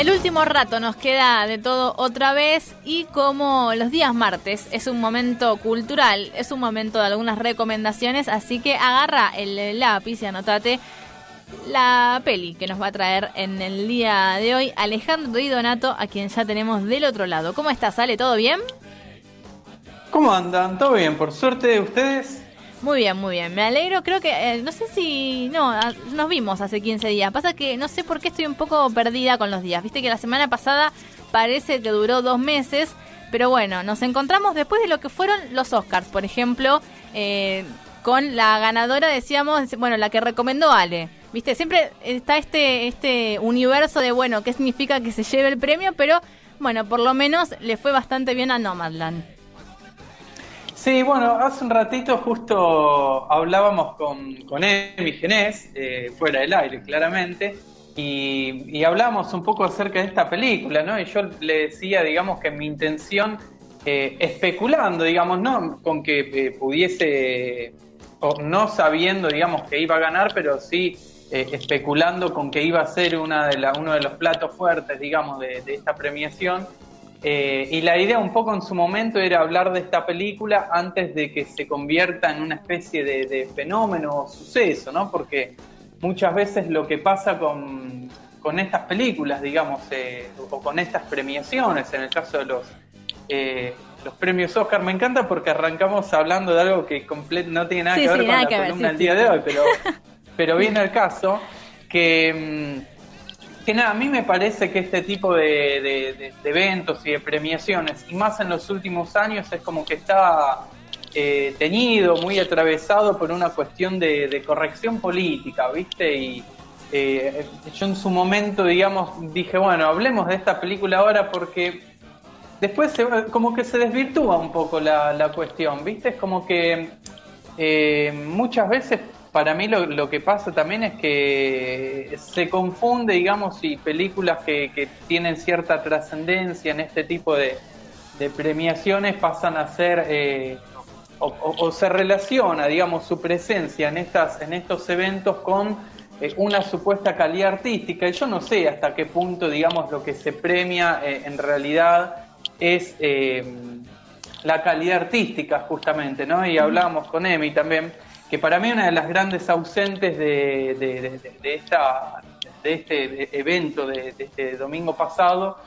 El 0.00 0.10
último 0.10 0.46
rato 0.46 0.80
nos 0.80 0.96
queda 0.96 1.46
de 1.46 1.58
todo 1.58 1.92
otra 1.98 2.32
vez 2.32 2.74
y 2.86 3.04
como 3.04 3.74
los 3.74 3.90
días 3.90 4.14
martes 4.14 4.66
es 4.70 4.86
un 4.86 4.98
momento 4.98 5.58
cultural, 5.58 6.32
es 6.34 6.52
un 6.52 6.58
momento 6.58 6.98
de 6.98 7.04
algunas 7.04 7.38
recomendaciones, 7.38 8.26
así 8.26 8.60
que 8.60 8.76
agarra 8.76 9.30
el 9.36 9.78
lápiz 9.78 10.22
y 10.22 10.24
anotate 10.24 10.80
la 11.68 12.22
peli 12.24 12.54
que 12.54 12.66
nos 12.66 12.80
va 12.80 12.86
a 12.86 12.92
traer 12.92 13.28
en 13.34 13.60
el 13.60 13.86
día 13.88 14.36
de 14.40 14.54
hoy 14.54 14.72
Alejandro 14.74 15.32
Di 15.32 15.48
Donato, 15.48 15.94
a 15.98 16.06
quien 16.06 16.30
ya 16.30 16.46
tenemos 16.46 16.82
del 16.86 17.04
otro 17.04 17.26
lado. 17.26 17.52
¿Cómo 17.52 17.68
estás, 17.68 17.98
Ale? 17.98 18.16
¿Todo 18.16 18.36
bien? 18.36 18.58
¿Cómo 20.10 20.32
andan? 20.32 20.78
¿Todo 20.78 20.94
bien? 20.94 21.18
Por 21.18 21.30
suerte, 21.30 21.78
¿ustedes? 21.78 22.39
Muy 22.82 22.98
bien, 22.98 23.16
muy 23.16 23.36
bien. 23.36 23.54
Me 23.54 23.62
alegro. 23.62 24.02
Creo 24.02 24.20
que, 24.20 24.30
eh, 24.30 24.62
no 24.62 24.72
sé 24.72 24.86
si, 24.94 25.48
no, 25.50 25.78
nos 26.12 26.28
vimos 26.28 26.60
hace 26.60 26.80
15 26.80 27.08
días. 27.08 27.30
Pasa 27.30 27.52
que 27.52 27.76
no 27.76 27.88
sé 27.88 28.04
por 28.04 28.20
qué 28.20 28.28
estoy 28.28 28.46
un 28.46 28.54
poco 28.54 28.88
perdida 28.90 29.36
con 29.36 29.50
los 29.50 29.62
días. 29.62 29.82
Viste 29.82 30.00
que 30.00 30.08
la 30.08 30.16
semana 30.16 30.48
pasada 30.48 30.92
parece 31.30 31.82
que 31.82 31.90
duró 31.90 32.22
dos 32.22 32.38
meses. 32.38 32.94
Pero 33.30 33.50
bueno, 33.50 33.82
nos 33.82 34.02
encontramos 34.02 34.54
después 34.54 34.82
de 34.82 34.88
lo 34.88 34.98
que 34.98 35.08
fueron 35.08 35.38
los 35.52 35.72
Oscars, 35.72 36.08
por 36.08 36.24
ejemplo, 36.24 36.82
eh, 37.14 37.64
con 38.02 38.34
la 38.34 38.58
ganadora, 38.58 39.06
decíamos, 39.06 39.70
bueno, 39.76 39.96
la 39.96 40.10
que 40.10 40.20
recomendó 40.20 40.72
Ale. 40.72 41.08
Viste, 41.32 41.54
siempre 41.54 41.92
está 42.02 42.38
este, 42.38 42.88
este 42.88 43.38
universo 43.38 44.00
de, 44.00 44.10
bueno, 44.10 44.42
qué 44.42 44.52
significa 44.52 45.00
que 45.00 45.12
se 45.12 45.22
lleve 45.22 45.46
el 45.46 45.58
premio, 45.58 45.92
pero 45.92 46.20
bueno, 46.58 46.86
por 46.86 46.98
lo 46.98 47.14
menos 47.14 47.50
le 47.60 47.76
fue 47.76 47.92
bastante 47.92 48.34
bien 48.34 48.50
a 48.50 48.58
Nomadland. 48.58 49.22
Sí, 50.82 51.02
bueno, 51.02 51.32
hace 51.34 51.62
un 51.62 51.68
ratito 51.68 52.16
justo 52.16 53.30
hablábamos 53.30 53.96
con, 53.96 54.34
con 54.46 54.64
Emi 54.64 55.12
Genés, 55.12 55.70
eh, 55.74 56.10
fuera 56.18 56.40
del 56.40 56.54
aire 56.54 56.80
claramente, 56.80 57.54
y, 57.96 58.64
y 58.66 58.82
hablábamos 58.84 59.30
un 59.34 59.42
poco 59.42 59.62
acerca 59.62 60.00
de 60.00 60.06
esta 60.06 60.30
película, 60.30 60.82
¿no? 60.82 60.98
Y 60.98 61.04
yo 61.04 61.24
le 61.40 61.68
decía, 61.68 62.02
digamos, 62.02 62.40
que 62.40 62.50
mi 62.50 62.64
intención, 62.64 63.36
eh, 63.84 64.16
especulando, 64.20 65.04
digamos, 65.04 65.38
no 65.38 65.82
con 65.82 66.02
que 66.02 66.20
eh, 66.20 66.52
pudiese, 66.52 67.74
o 68.20 68.40
no 68.40 68.66
sabiendo, 68.66 69.28
digamos, 69.28 69.68
que 69.68 69.78
iba 69.78 69.96
a 69.96 69.98
ganar, 69.98 70.32
pero 70.32 70.58
sí 70.62 70.96
especulando 71.30 72.32
con 72.32 72.50
que 72.50 72.62
iba 72.62 72.80
a 72.80 72.86
ser 72.86 73.18
una 73.18 73.48
de 73.48 73.58
la, 73.58 73.74
uno 73.78 73.92
de 73.92 74.00
los 74.00 74.14
platos 74.14 74.56
fuertes, 74.56 74.98
digamos, 74.98 75.40
de 75.40 75.62
esta 75.66 75.94
premiación, 75.94 76.66
eh, 77.22 77.68
y 77.70 77.82
la 77.82 77.98
idea 77.98 78.18
un 78.18 78.32
poco 78.32 78.54
en 78.54 78.62
su 78.62 78.74
momento 78.74 79.18
era 79.18 79.40
hablar 79.40 79.72
de 79.72 79.80
esta 79.80 80.06
película 80.06 80.70
antes 80.72 81.14
de 81.14 81.30
que 81.30 81.44
se 81.44 81.68
convierta 81.68 82.30
en 82.30 82.42
una 82.42 82.54
especie 82.54 83.04
de, 83.04 83.48
fenómeno 83.54 84.22
o 84.22 84.28
suceso, 84.28 84.90
¿no? 84.90 85.10
Porque 85.10 85.54
muchas 86.00 86.34
veces 86.34 86.68
lo 86.70 86.86
que 86.86 86.96
pasa 86.96 87.38
con, 87.38 88.08
estas 88.58 88.82
películas, 88.86 89.42
digamos, 89.42 89.82
eh, 89.90 90.30
o 90.50 90.60
con 90.62 90.78
estas 90.78 91.02
premiaciones, 91.02 91.92
en 91.92 92.02
el 92.02 92.10
caso 92.10 92.38
de 92.38 92.46
los, 92.46 92.66
eh, 93.28 93.74
los 94.02 94.14
premios 94.14 94.56
Oscar, 94.56 94.82
me 94.82 94.92
encanta 94.92 95.28
porque 95.28 95.50
arrancamos 95.50 96.14
hablando 96.14 96.54
de 96.54 96.62
algo 96.62 96.86
que 96.86 97.06
no 97.48 97.68
tiene 97.68 97.84
nada 97.84 97.96
que 97.96 98.08
ver 98.08 98.16
con 98.16 98.28
la 98.28 98.46
columna 98.46 98.88
del 98.88 98.98
día 98.98 99.14
de 99.14 99.28
hoy, 99.28 99.40
pero, 99.44 99.62
pero 100.38 100.56
viene 100.56 100.80
el 100.80 100.90
caso 100.90 101.38
que... 101.86 102.80
Que 103.70 103.74
nada, 103.74 103.92
a 103.92 103.94
mí 103.94 104.08
me 104.08 104.24
parece 104.24 104.68
que 104.72 104.80
este 104.80 105.02
tipo 105.02 105.32
de, 105.32 106.32
eventos 106.42 107.06
y 107.06 107.12
de 107.12 107.20
premiaciones, 107.20 108.04
y 108.08 108.16
más 108.16 108.40
en 108.40 108.48
los 108.48 108.68
últimos 108.68 109.14
años, 109.14 109.46
es 109.52 109.62
como 109.62 109.84
que 109.84 109.94
está 109.94 110.62
eh, 111.14 111.54
teñido, 111.56 112.16
muy 112.16 112.40
atravesado 112.40 113.16
por 113.16 113.30
una 113.30 113.50
cuestión 113.50 114.00
de, 114.00 114.42
corrección 114.44 115.00
política, 115.00 115.70
¿viste? 115.70 116.16
Y 116.16 116.44
eh, 116.90 117.46
yo 117.72 117.86
en 117.86 117.94
su 117.94 118.10
momento, 118.10 118.64
digamos, 118.64 119.32
dije, 119.32 119.56
bueno, 119.56 119.86
hablemos 119.86 120.26
de 120.26 120.34
esta 120.34 120.60
película 120.60 120.98
ahora 120.98 121.30
porque 121.30 121.80
después 122.60 122.92
como 123.30 123.54
que 123.54 123.62
se 123.62 123.78
desvirtúa 123.78 124.36
un 124.36 124.50
poco 124.50 124.80
la, 124.80 125.30
cuestión, 125.32 125.84
¿viste? 125.84 126.08
Es 126.08 126.16
como 126.16 126.44
que 126.44 126.90
eh, 127.56 128.24
muchas 128.26 128.68
veces 128.68 128.98
para 129.32 129.54
mí 129.54 129.68
lo, 129.68 130.10
que 130.10 130.20
pasa 130.20 130.50
también 130.50 130.82
es 130.82 130.94
que 130.94 132.18
se 132.18 132.48
confunde, 132.48 133.14
digamos, 133.14 133.62
y 133.62 133.76
películas 133.76 134.38
que, 134.44 134.88
tienen 135.06 135.36
cierta 135.36 135.82
trascendencia 135.82 136.72
en 136.72 136.80
este 136.80 137.04
tipo 137.04 137.36
de, 137.36 137.56
premiaciones 138.36 139.14
pasan 139.14 139.56
a 139.56 139.66
ser, 139.68 140.04
eh, 140.08 140.58
o, 141.20 141.72
se 141.72 141.88
relaciona, 141.88 142.66
digamos, 142.66 143.04
su 143.06 143.20
presencia 143.20 143.88
en, 143.88 143.98
estas, 143.98 144.42
en 144.42 144.52
estos 144.52 144.86
eventos 144.90 145.38
con 145.38 145.78
eh, 146.20 146.34
una 146.36 146.60
supuesta 146.60 147.16
calidad 147.16 147.54
artística. 147.54 148.08
Y 148.08 148.12
yo 148.12 148.26
no 148.26 148.40
sé 148.42 148.68
hasta 148.68 148.94
qué 148.94 149.06
punto, 149.06 149.48
digamos, 149.48 149.90
lo 149.90 150.02
que 150.02 150.12
se 150.12 150.32
premia 150.32 151.00
eh, 151.04 151.22
en 151.24 151.38
realidad 151.38 152.26
es 152.58 152.96
la 154.42 154.62
calidad 154.62 155.02
artística, 155.02 155.60
justamente, 155.60 156.26
¿no? 156.26 156.44
Y 156.44 156.58
hablábamos 156.58 157.08
con 157.08 157.24
Emi 157.24 157.52
también 157.52 157.90
que 158.30 158.38
para 158.38 158.60
mí 158.60 158.70
una 158.70 158.86
de 158.86 158.92
las 158.92 159.08
grandes 159.08 159.50
ausentes 159.50 160.16
de, 160.16 161.20
de, 161.42 161.54
esta, 161.54 162.22
de 162.62 162.74
este 162.74 163.38
evento 163.38 163.86
de, 163.86 164.14
este 164.16 164.56
domingo 164.56 164.96
pasado 164.96 165.58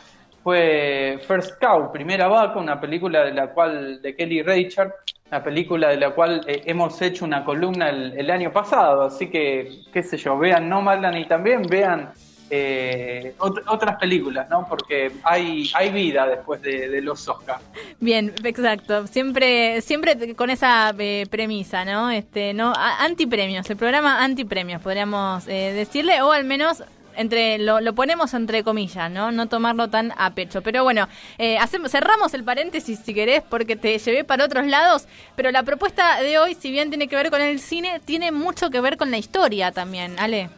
fue 0.41 1.19
First 1.28 1.59
Cow, 1.59 1.91
Primera 1.91 2.28
Vaca, 2.28 2.59
una 2.59 2.79
película 2.79 3.25
de 3.25 3.34
la 3.34 3.47
cual, 3.47 4.02
de 4.02 4.16
Kelly 4.16 4.44
Richard, 4.44 4.94
una 5.28 5.44
película 5.44 5.90
de 5.90 5.97
la 5.97 6.12
cual 6.12 6.41
eh, 6.47 6.63
hemos 6.66 7.02
hecho 7.02 7.25
una 7.25 7.44
columna 7.44 7.90
el, 7.90 8.29
año 8.31 8.52
pasado, 8.52 9.03
así 9.03 9.29
que, 9.29 9.81
qué 9.91 10.02
sé 10.02 10.18
yo, 10.18 10.38
vean 10.38 10.69
No 10.69 10.78
Nomadland 10.78 11.18
y 11.18 11.25
también 11.25 11.63
vean 11.63 12.13
eh, 12.56 13.34
otras 13.40 13.96
películas, 13.97 14.47
¿no? 14.47 14.68
Porque 14.69 15.12
hay, 15.24 15.72
hay 15.74 15.90
vida 15.90 16.28
después 16.28 16.62
de, 16.62 17.02
los 17.02 17.28
Oscars. 17.28 17.64
Bien, 18.00 18.31
exacto. 18.44 19.08
Siempre, 19.08 19.81
siempre 19.81 20.36
con 20.36 20.52
esa 20.52 20.94
eh, 21.00 21.25
premisa, 21.31 21.84
¿no? 21.84 22.12
Este, 22.12 22.53
no, 22.53 22.72
antipremios, 22.75 23.68
el 23.72 23.78
programa 23.78 24.24
antipremios, 24.24 24.84
podríamos 24.84 25.47
eh, 25.47 25.74
decirle, 25.74 26.22
o 26.22 26.31
al 26.31 26.44
menos 26.44 26.84
entre 27.16 27.58
lo, 27.58 27.81
lo, 27.81 27.94
ponemos 27.94 28.36
entre 28.36 28.64
comillas, 28.64 29.09
¿no? 29.09 29.31
No 29.31 29.47
tomarlo 29.47 29.90
tan 29.90 30.14
a 30.16 30.35
pecho. 30.35 30.62
Pero 30.62 30.84
bueno, 30.84 31.08
eh, 31.40 31.58
hacemos, 31.58 31.91
cerramos 31.91 32.35
el 32.35 32.44
paréntesis 32.44 33.00
si 33.03 33.16
querés, 33.16 33.41
porque 33.50 33.75
te 33.75 33.97
llevé 33.97 34.24
para 34.24 34.46
otros 34.46 34.68
lados. 34.68 35.08
Pero 35.35 35.50
la 35.50 35.64
propuesta 35.64 36.22
de 36.22 36.38
hoy, 36.38 36.53
si 36.53 36.70
bien 36.70 36.90
tiene 36.90 37.08
que 37.08 37.16
ver 37.16 37.31
con 37.31 37.41
el 37.41 37.59
cine, 37.59 38.00
tiene 38.06 38.31
mucho 38.31 38.70
que 38.70 38.80
ver 38.80 38.97
con 38.97 39.09
la 39.09 39.18
historia 39.18 39.72
también, 39.72 40.20
Ale. 40.20 40.50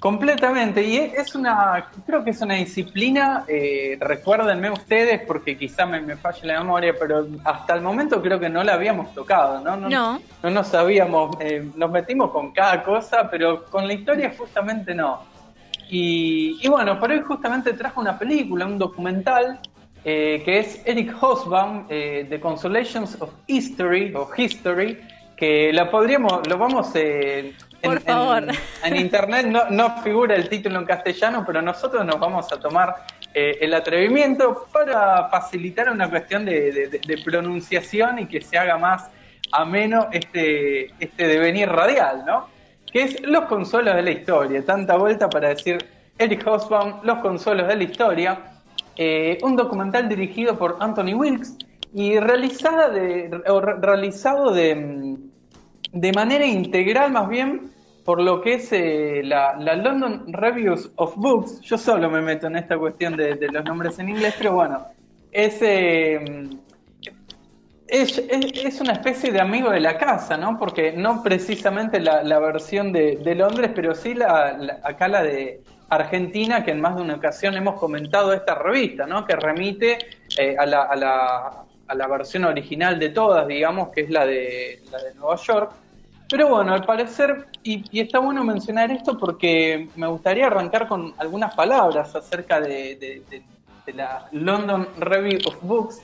Completamente, 0.00 0.82
y 0.84 0.96
es 0.96 1.34
una, 1.34 1.90
creo 2.06 2.22
que 2.22 2.30
es 2.30 2.40
una 2.40 2.54
disciplina, 2.54 3.44
eh, 3.48 3.96
recuérdenme 4.00 4.70
ustedes, 4.70 5.22
porque 5.26 5.58
quizá 5.58 5.86
me, 5.86 6.00
me, 6.00 6.16
falle 6.16 6.46
la 6.46 6.60
memoria, 6.60 6.94
pero 6.98 7.26
hasta 7.44 7.74
el 7.74 7.80
momento 7.80 8.22
creo 8.22 8.38
que 8.38 8.48
no 8.48 8.62
la 8.62 8.74
habíamos 8.74 9.12
tocado, 9.12 9.60
¿no? 9.60 9.76
No, 9.76 9.88
no. 9.88 10.20
no 10.42 10.50
nos 10.50 10.68
sabíamos, 10.68 11.36
eh, 11.40 11.68
nos 11.74 11.90
metimos 11.90 12.30
con 12.30 12.52
cada 12.52 12.84
cosa, 12.84 13.28
pero 13.28 13.64
con 13.64 13.88
la 13.88 13.94
historia 13.94 14.32
justamente 14.38 14.94
no. 14.94 15.24
Y, 15.90 16.60
y 16.62 16.68
bueno, 16.68 17.00
por 17.00 17.10
hoy 17.10 17.20
justamente 17.20 17.72
trajo 17.72 18.00
una 18.00 18.16
película, 18.16 18.66
un 18.66 18.78
documental, 18.78 19.58
eh, 20.04 20.42
que 20.44 20.60
es 20.60 20.80
Eric 20.84 21.12
Hobsbawm, 21.20 21.86
eh, 21.88 22.24
The 22.28 22.38
Consolations 22.38 23.20
of 23.20 23.30
History, 23.48 24.14
o 24.14 24.28
History, 24.36 25.00
que 25.36 25.72
la 25.72 25.90
podríamos, 25.90 26.46
lo 26.46 26.56
vamos... 26.56 26.92
Eh, 26.94 27.52
por 27.82 28.00
favor. 28.00 28.44
En, 28.84 28.96
internet 28.96 29.46
no, 29.46 29.70
no, 29.70 30.02
figura 30.02 30.34
el 30.34 30.48
título 30.48 30.78
en 30.78 30.84
castellano, 30.84 31.44
pero 31.46 31.62
nosotros 31.62 32.04
nos 32.04 32.18
vamos 32.18 32.52
a 32.52 32.58
tomar 32.58 32.96
eh, 33.34 33.58
el 33.60 33.74
atrevimiento 33.74 34.66
para 34.72 35.28
facilitar 35.28 35.90
una 35.90 36.08
cuestión 36.08 36.44
de, 36.44 37.20
pronunciación 37.24 38.18
y 38.20 38.26
que 38.26 38.40
se 38.40 38.58
haga 38.58 38.78
más 38.78 39.10
ameno 39.52 40.08
este, 40.12 40.86
este 40.98 41.26
devenir 41.26 41.68
radial, 41.68 42.24
¿no? 42.26 42.48
Que 42.90 43.02
es 43.02 43.20
Los 43.22 43.44
Consuelos 43.44 43.94
de 43.94 44.02
la 44.02 44.10
Historia. 44.10 44.64
Tanta 44.64 44.96
vuelta 44.96 45.28
para 45.28 45.50
decir 45.50 45.78
Eric 46.18 46.44
Hobsbawm, 46.46 47.00
Los 47.02 47.18
Consuelos 47.18 47.68
de 47.68 47.76
la 47.76 47.84
Historia. 47.84 48.40
Eh, 48.96 49.38
un 49.42 49.54
documental 49.54 50.08
dirigido 50.08 50.58
por 50.58 50.76
Anthony 50.80 51.14
Wilkes 51.14 51.56
y 51.94 52.18
realizada 52.18 52.88
de, 52.88 53.30
realizado 53.80 54.52
de 54.52 55.16
de 55.92 56.12
manera 56.12 56.44
integral 56.44 57.12
más 57.12 57.28
bien 57.28 57.70
por 58.08 58.22
lo 58.22 58.40
que 58.40 58.54
es 58.54 58.72
eh, 58.72 59.20
la, 59.22 59.54
London 59.56 60.32
Reviews 60.32 60.90
of 60.96 61.14
Books. 61.16 61.60
Yo 61.60 61.76
solo 61.76 62.08
me 62.08 62.22
meto 62.22 62.46
en 62.46 62.56
esta 62.56 62.78
cuestión 62.78 63.14
de, 63.18 63.36
los 63.52 63.62
nombres 63.66 63.98
en 63.98 64.08
inglés, 64.08 64.34
pero 64.38 64.54
bueno, 64.54 64.86
es, 65.30 65.60
eh, 65.60 66.48
es, 67.86 68.18
es, 68.18 68.80
una 68.80 68.94
especie 68.94 69.30
de 69.30 69.42
amigo 69.42 69.68
de 69.68 69.80
la 69.80 69.98
casa, 69.98 70.38
¿no? 70.38 70.58
Porque 70.58 70.92
no 70.92 71.22
precisamente 71.22 72.00
la, 72.00 72.38
versión 72.38 72.94
de, 72.94 73.34
Londres, 73.34 73.72
pero 73.74 73.94
sí 73.94 74.14
la, 74.14 74.80
acá 74.84 75.06
la 75.08 75.22
de 75.22 75.60
Argentina, 75.90 76.64
que 76.64 76.70
en 76.70 76.80
más 76.80 76.96
de 76.96 77.02
una 77.02 77.16
ocasión 77.16 77.56
hemos 77.56 77.78
comentado 77.78 78.32
esta 78.32 78.54
revista, 78.54 79.06
¿no? 79.06 79.26
Que 79.26 79.36
remite 79.36 79.98
eh, 80.38 80.56
a, 80.58 80.64
la, 80.64 80.82
a, 80.84 80.96
la, 80.96 81.64
a 81.88 81.94
la 81.94 82.06
versión 82.06 82.44
original 82.44 82.98
de 82.98 83.08
todas, 83.08 83.48
digamos, 83.48 83.88
que 83.88 84.02
es 84.02 84.10
la 84.10 84.26
de, 84.26 84.82
la 84.92 85.02
de 85.02 85.14
Nueva 85.14 85.36
York 85.36 85.72
Pero 86.30 86.48
bueno, 86.48 86.74
al 86.74 86.84
parecer, 86.84 87.46
y, 87.62 87.82
está 87.98 88.18
bueno 88.18 88.44
mencionar 88.44 88.90
esto 88.90 89.18
porque 89.18 89.88
me 89.96 90.06
gustaría 90.06 90.46
arrancar 90.46 90.86
con 90.86 91.14
algunas 91.18 91.54
palabras 91.54 92.14
acerca 92.14 92.60
de, 92.60 93.22
la 93.94 94.28
London 94.32 94.86
Review 94.98 95.40
of 95.46 95.56
Books, 95.62 96.02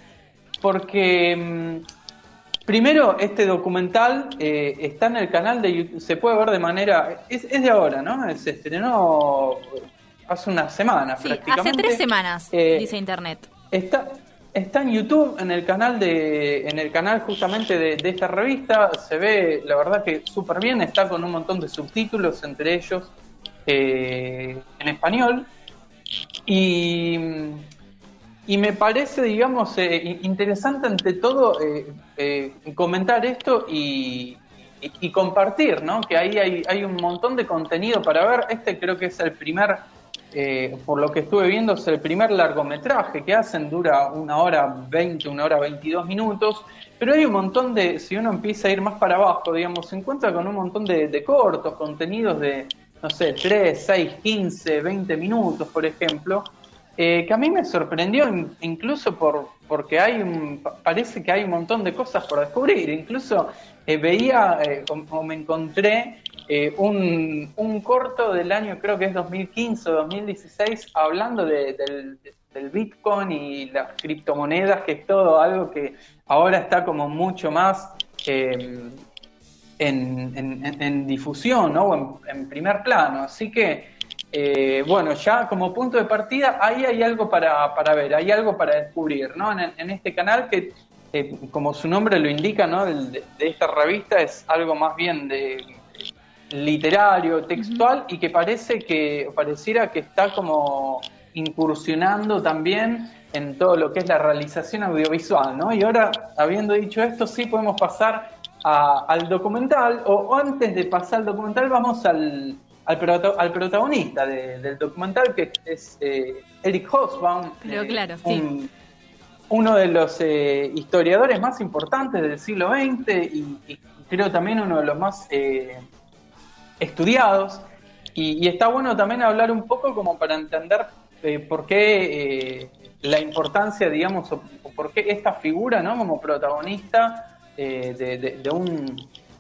porque 0.63 1.37
mm, 1.37 2.65
primero 2.65 3.19
este 3.21 3.45
documental 3.45 4.31
eh, 4.39 4.75
está 4.81 5.07
en 5.07 5.19
el 5.19 5.31
canal 5.31 5.61
de 5.61 5.75
YouTube, 5.75 6.01
se 6.01 6.17
puede 6.17 6.39
ver 6.39 6.51
de 6.51 6.59
manera, 6.59 7.25
es, 7.29 7.47
de 7.47 7.71
ahora, 7.71 8.01
¿no? 8.01 8.35
Se 8.39 8.51
estrenó 8.51 9.59
hace 10.27 10.51
una 10.51 10.71
semana 10.71 11.19
sí, 11.19 11.29
prácticamente. 11.29 11.71
Hace 11.71 11.83
tres 11.83 11.97
semanas, 11.99 12.49
eh, 12.53 12.79
dice 12.81 12.97
Internet. 12.97 13.47
Está, 13.71 14.09
Está 14.55 14.83
en 14.83 14.93
YouTube, 14.93 15.37
en 15.41 15.51
el 15.51 15.65
canal 15.65 15.99
de, 15.99 16.69
en 16.69 16.79
el 16.79 16.93
canal 16.93 17.23
justamente 17.23 17.77
de, 17.77 18.09
esta 18.09 18.29
revista, 18.29 18.89
se 18.95 19.19
ve, 19.19 19.63
la 19.65 19.75
verdad 19.75 20.05
que 20.05 20.23
súper 20.25 20.61
bien, 20.61 20.81
está 20.81 21.09
con 21.09 21.25
un 21.25 21.33
montón 21.33 21.59
de 21.59 21.69
subtítulos, 21.69 22.45
entre 22.45 22.75
ellos 22.75 23.03
eh, 23.67 24.57
en 24.79 24.89
español. 24.89 25.45
Y, 26.47 27.19
y, 28.47 28.57
me 28.57 28.73
parece, 28.75 29.23
digamos, 29.23 29.77
eh, 29.77 30.21
interesante 30.23 30.87
ante 30.87 31.15
todo 31.15 31.59
eh, 32.17 32.53
comentar 32.77 33.27
esto 33.27 33.67
y, 33.69 34.39
y, 34.81 35.11
compartir, 35.11 35.83
¿no? 35.83 36.01
Que 36.01 36.17
ahí 36.17 36.39
hay, 36.39 36.63
hay 36.69 36.85
un 36.85 36.95
montón 36.95 37.35
de 37.35 37.45
contenido 37.45 38.01
para 38.03 38.25
ver. 38.25 38.47
Este 38.51 38.79
creo 38.79 38.97
que 38.97 39.07
es 39.07 39.19
el 39.19 39.33
primer 39.33 39.79
eh, 40.37 40.77
por 40.85 41.01
lo 41.01 41.13
que 41.13 41.21
estuve 41.21 41.47
viendo, 41.47 41.75
es 41.75 41.87
el 41.87 42.01
primer 42.01 42.33
largometraje 42.33 43.23
que 43.23 43.35
hacen, 43.35 43.71
dura 43.71 44.11
una 44.11 44.39
hora 44.39 44.75
20, 44.89 45.29
una 45.29 45.45
hora 45.45 45.61
22 45.61 46.07
minutos, 46.07 46.65
pero 46.99 47.15
hay 47.15 47.25
un 47.25 47.33
montón 47.33 47.73
de, 47.73 48.01
si 48.01 48.17
uno 48.17 48.31
empieza 48.31 48.67
a 48.67 48.73
ir 48.73 48.81
más 48.81 48.95
para 48.95 49.15
abajo, 49.15 49.53
digamos, 49.53 49.89
se 49.89 49.97
encuentra 49.97 50.33
con 50.33 50.49
un 50.49 50.57
montón 50.57 50.85
de, 50.85 51.23
cortos, 51.23 51.75
contenidos 51.75 52.41
de, 52.41 52.67
no 53.01 53.11
sé, 53.11 53.35
3, 53.35 53.81
6, 53.87 54.13
15, 54.25 54.81
20 54.81 55.17
minutos, 55.17 55.69
por 55.69 55.87
ejemplo, 55.87 56.43
eh, 56.97 57.25
que 57.27 57.33
a 57.33 57.37
mí 57.37 57.49
me 57.51 57.65
sorprendió 57.65 58.27
incluso 58.61 59.15
por 59.17 59.49
porque 59.69 59.99
hay 59.99 60.61
parece 60.83 61.23
que 61.23 61.33
hay 61.33 61.45
un 61.45 61.51
montón 61.51 61.83
de 61.85 61.93
cosas 61.93 62.25
por 62.27 62.41
descubrir, 62.41 62.89
incluso 62.91 63.49
eh, 63.87 63.97
veía 63.97 64.59
o 64.89 65.23
me 65.23 65.35
encontré 65.35 66.23
eh, 66.49 66.75
un, 66.77 67.53
un, 67.57 67.81
corto 67.81 68.35
del 68.35 68.53
año, 68.53 68.79
creo 68.79 68.99
que 68.99 69.07
es 69.07 69.15
2015 69.15 69.91
o 69.91 69.93
2016, 69.95 70.91
hablando 70.95 71.47
del, 71.47 72.19
Bitcoin 72.73 73.33
y 73.33 73.71
las 73.71 74.01
criptomonedas, 74.01 74.83
que 74.83 74.93
es 74.93 75.07
todo 75.07 75.41
algo 75.41 75.73
que 75.73 75.97
ahora 76.27 76.59
está 76.59 76.85
como 76.85 77.09
mucho 77.09 77.51
más 77.51 77.95
eh, 78.27 78.81
en, 79.79 81.07
difusión, 81.07 81.73
¿no? 81.73 82.21
En, 82.29 82.49
primer 82.49 82.85
plano. 82.85 83.23
Así 83.23 83.51
que, 83.51 83.95
eh, 84.31 84.85
bueno, 84.87 85.15
ya 85.15 85.49
como 85.49 85.75
punto 85.75 85.97
de 85.97 86.05
partida, 86.05 86.59
ahí 86.61 86.85
hay 86.85 87.03
algo 87.03 87.29
para, 87.29 87.75
para 87.75 87.93
ver, 87.95 88.15
hay 88.15 88.31
algo 88.31 88.57
para 88.57 88.83
descubrir, 88.83 89.37
¿no? 89.37 89.51
En, 89.51 89.91
este 89.91 90.15
canal 90.15 90.49
que 90.49 90.73
como 91.51 91.75
su 91.75 91.89
nombre 91.89 92.21
lo 92.21 92.29
indica, 92.29 92.67
¿no? 92.67 92.85
de, 92.87 93.23
esta 93.39 93.69
revista 93.69 94.21
es 94.21 94.45
algo 94.49 94.75
más 94.75 94.97
bien 94.97 95.29
de 95.29 95.59
literario, 96.51 97.45
textual, 97.45 98.05
y 98.09 98.19
que 98.19 98.31
parece 98.31 98.79
que 98.79 99.31
pareciera 99.35 99.91
que 99.91 100.01
está 100.01 100.33
como 100.33 101.01
incursionando 101.35 102.41
también 102.43 103.11
en 103.33 103.59
todo 103.59 103.77
lo 103.77 103.93
que 103.93 103.99
es 104.01 104.09
la 104.09 104.19
realización 104.19 104.85
audiovisual, 104.85 105.59
¿no? 105.59 105.73
Y 105.73 105.83
ahora, 105.83 106.13
habiendo 106.37 106.75
dicho 106.75 107.03
esto, 107.03 107.27
sí 107.27 107.47
podemos 107.47 107.79
pasar 107.79 108.31
al 108.65 109.29
documental, 109.29 110.03
o, 110.07 110.35
antes 110.35 110.75
de 110.75 110.85
pasar 110.85 111.21
al 111.21 111.27
documental, 111.27 111.69
vamos 111.69 112.07
al, 112.07 112.57
al, 112.87 113.53
protagonista 113.53 114.25
del 114.25 114.79
documental, 114.79 115.35
que 115.35 115.53
es 115.65 115.99
eh, 116.01 116.43
Eric 116.63 116.89
Hobsbawm. 116.89 117.51
Pero 117.63 117.87
claro, 117.87 118.17
sí. 118.25 118.71
Uno 119.51 119.75
de 119.77 119.89
los 119.89 120.21
eh, 120.21 120.73
historiadores 120.75 121.39
más 121.41 121.61
importantes 121.61 122.23
del 122.23 122.39
siglo 122.39 122.71
XX 122.71 123.09
y, 123.35 123.79
creo 124.09 124.31
también 124.31 124.61
uno 124.61 124.81
de 124.81 124.87
los 124.87 124.99
más 124.99 125.27
eh, 125.31 125.79
estudiados. 126.85 127.61
Y, 128.15 128.47
está 128.47 128.69
bueno 128.69 128.97
también 128.97 129.23
hablar 129.23 129.51
un 129.51 129.67
poco 129.67 129.95
como 129.95 130.17
para 130.17 130.37
entender 130.37 130.87
eh, 131.23 131.41
por 131.41 131.67
qué 131.67 132.61
eh, 132.63 132.71
la 133.03 133.19
importancia, 133.19 133.91
digamos, 133.91 134.31
o, 134.31 134.41
por 134.77 134.93
qué 134.93 135.07
esta 135.09 135.35
figura, 135.35 135.83
¿no? 135.83 135.99
Como 135.99 136.21
protagonista 136.21 137.39
eh, 137.57 138.39
de, 138.43 138.51
un 138.51 138.97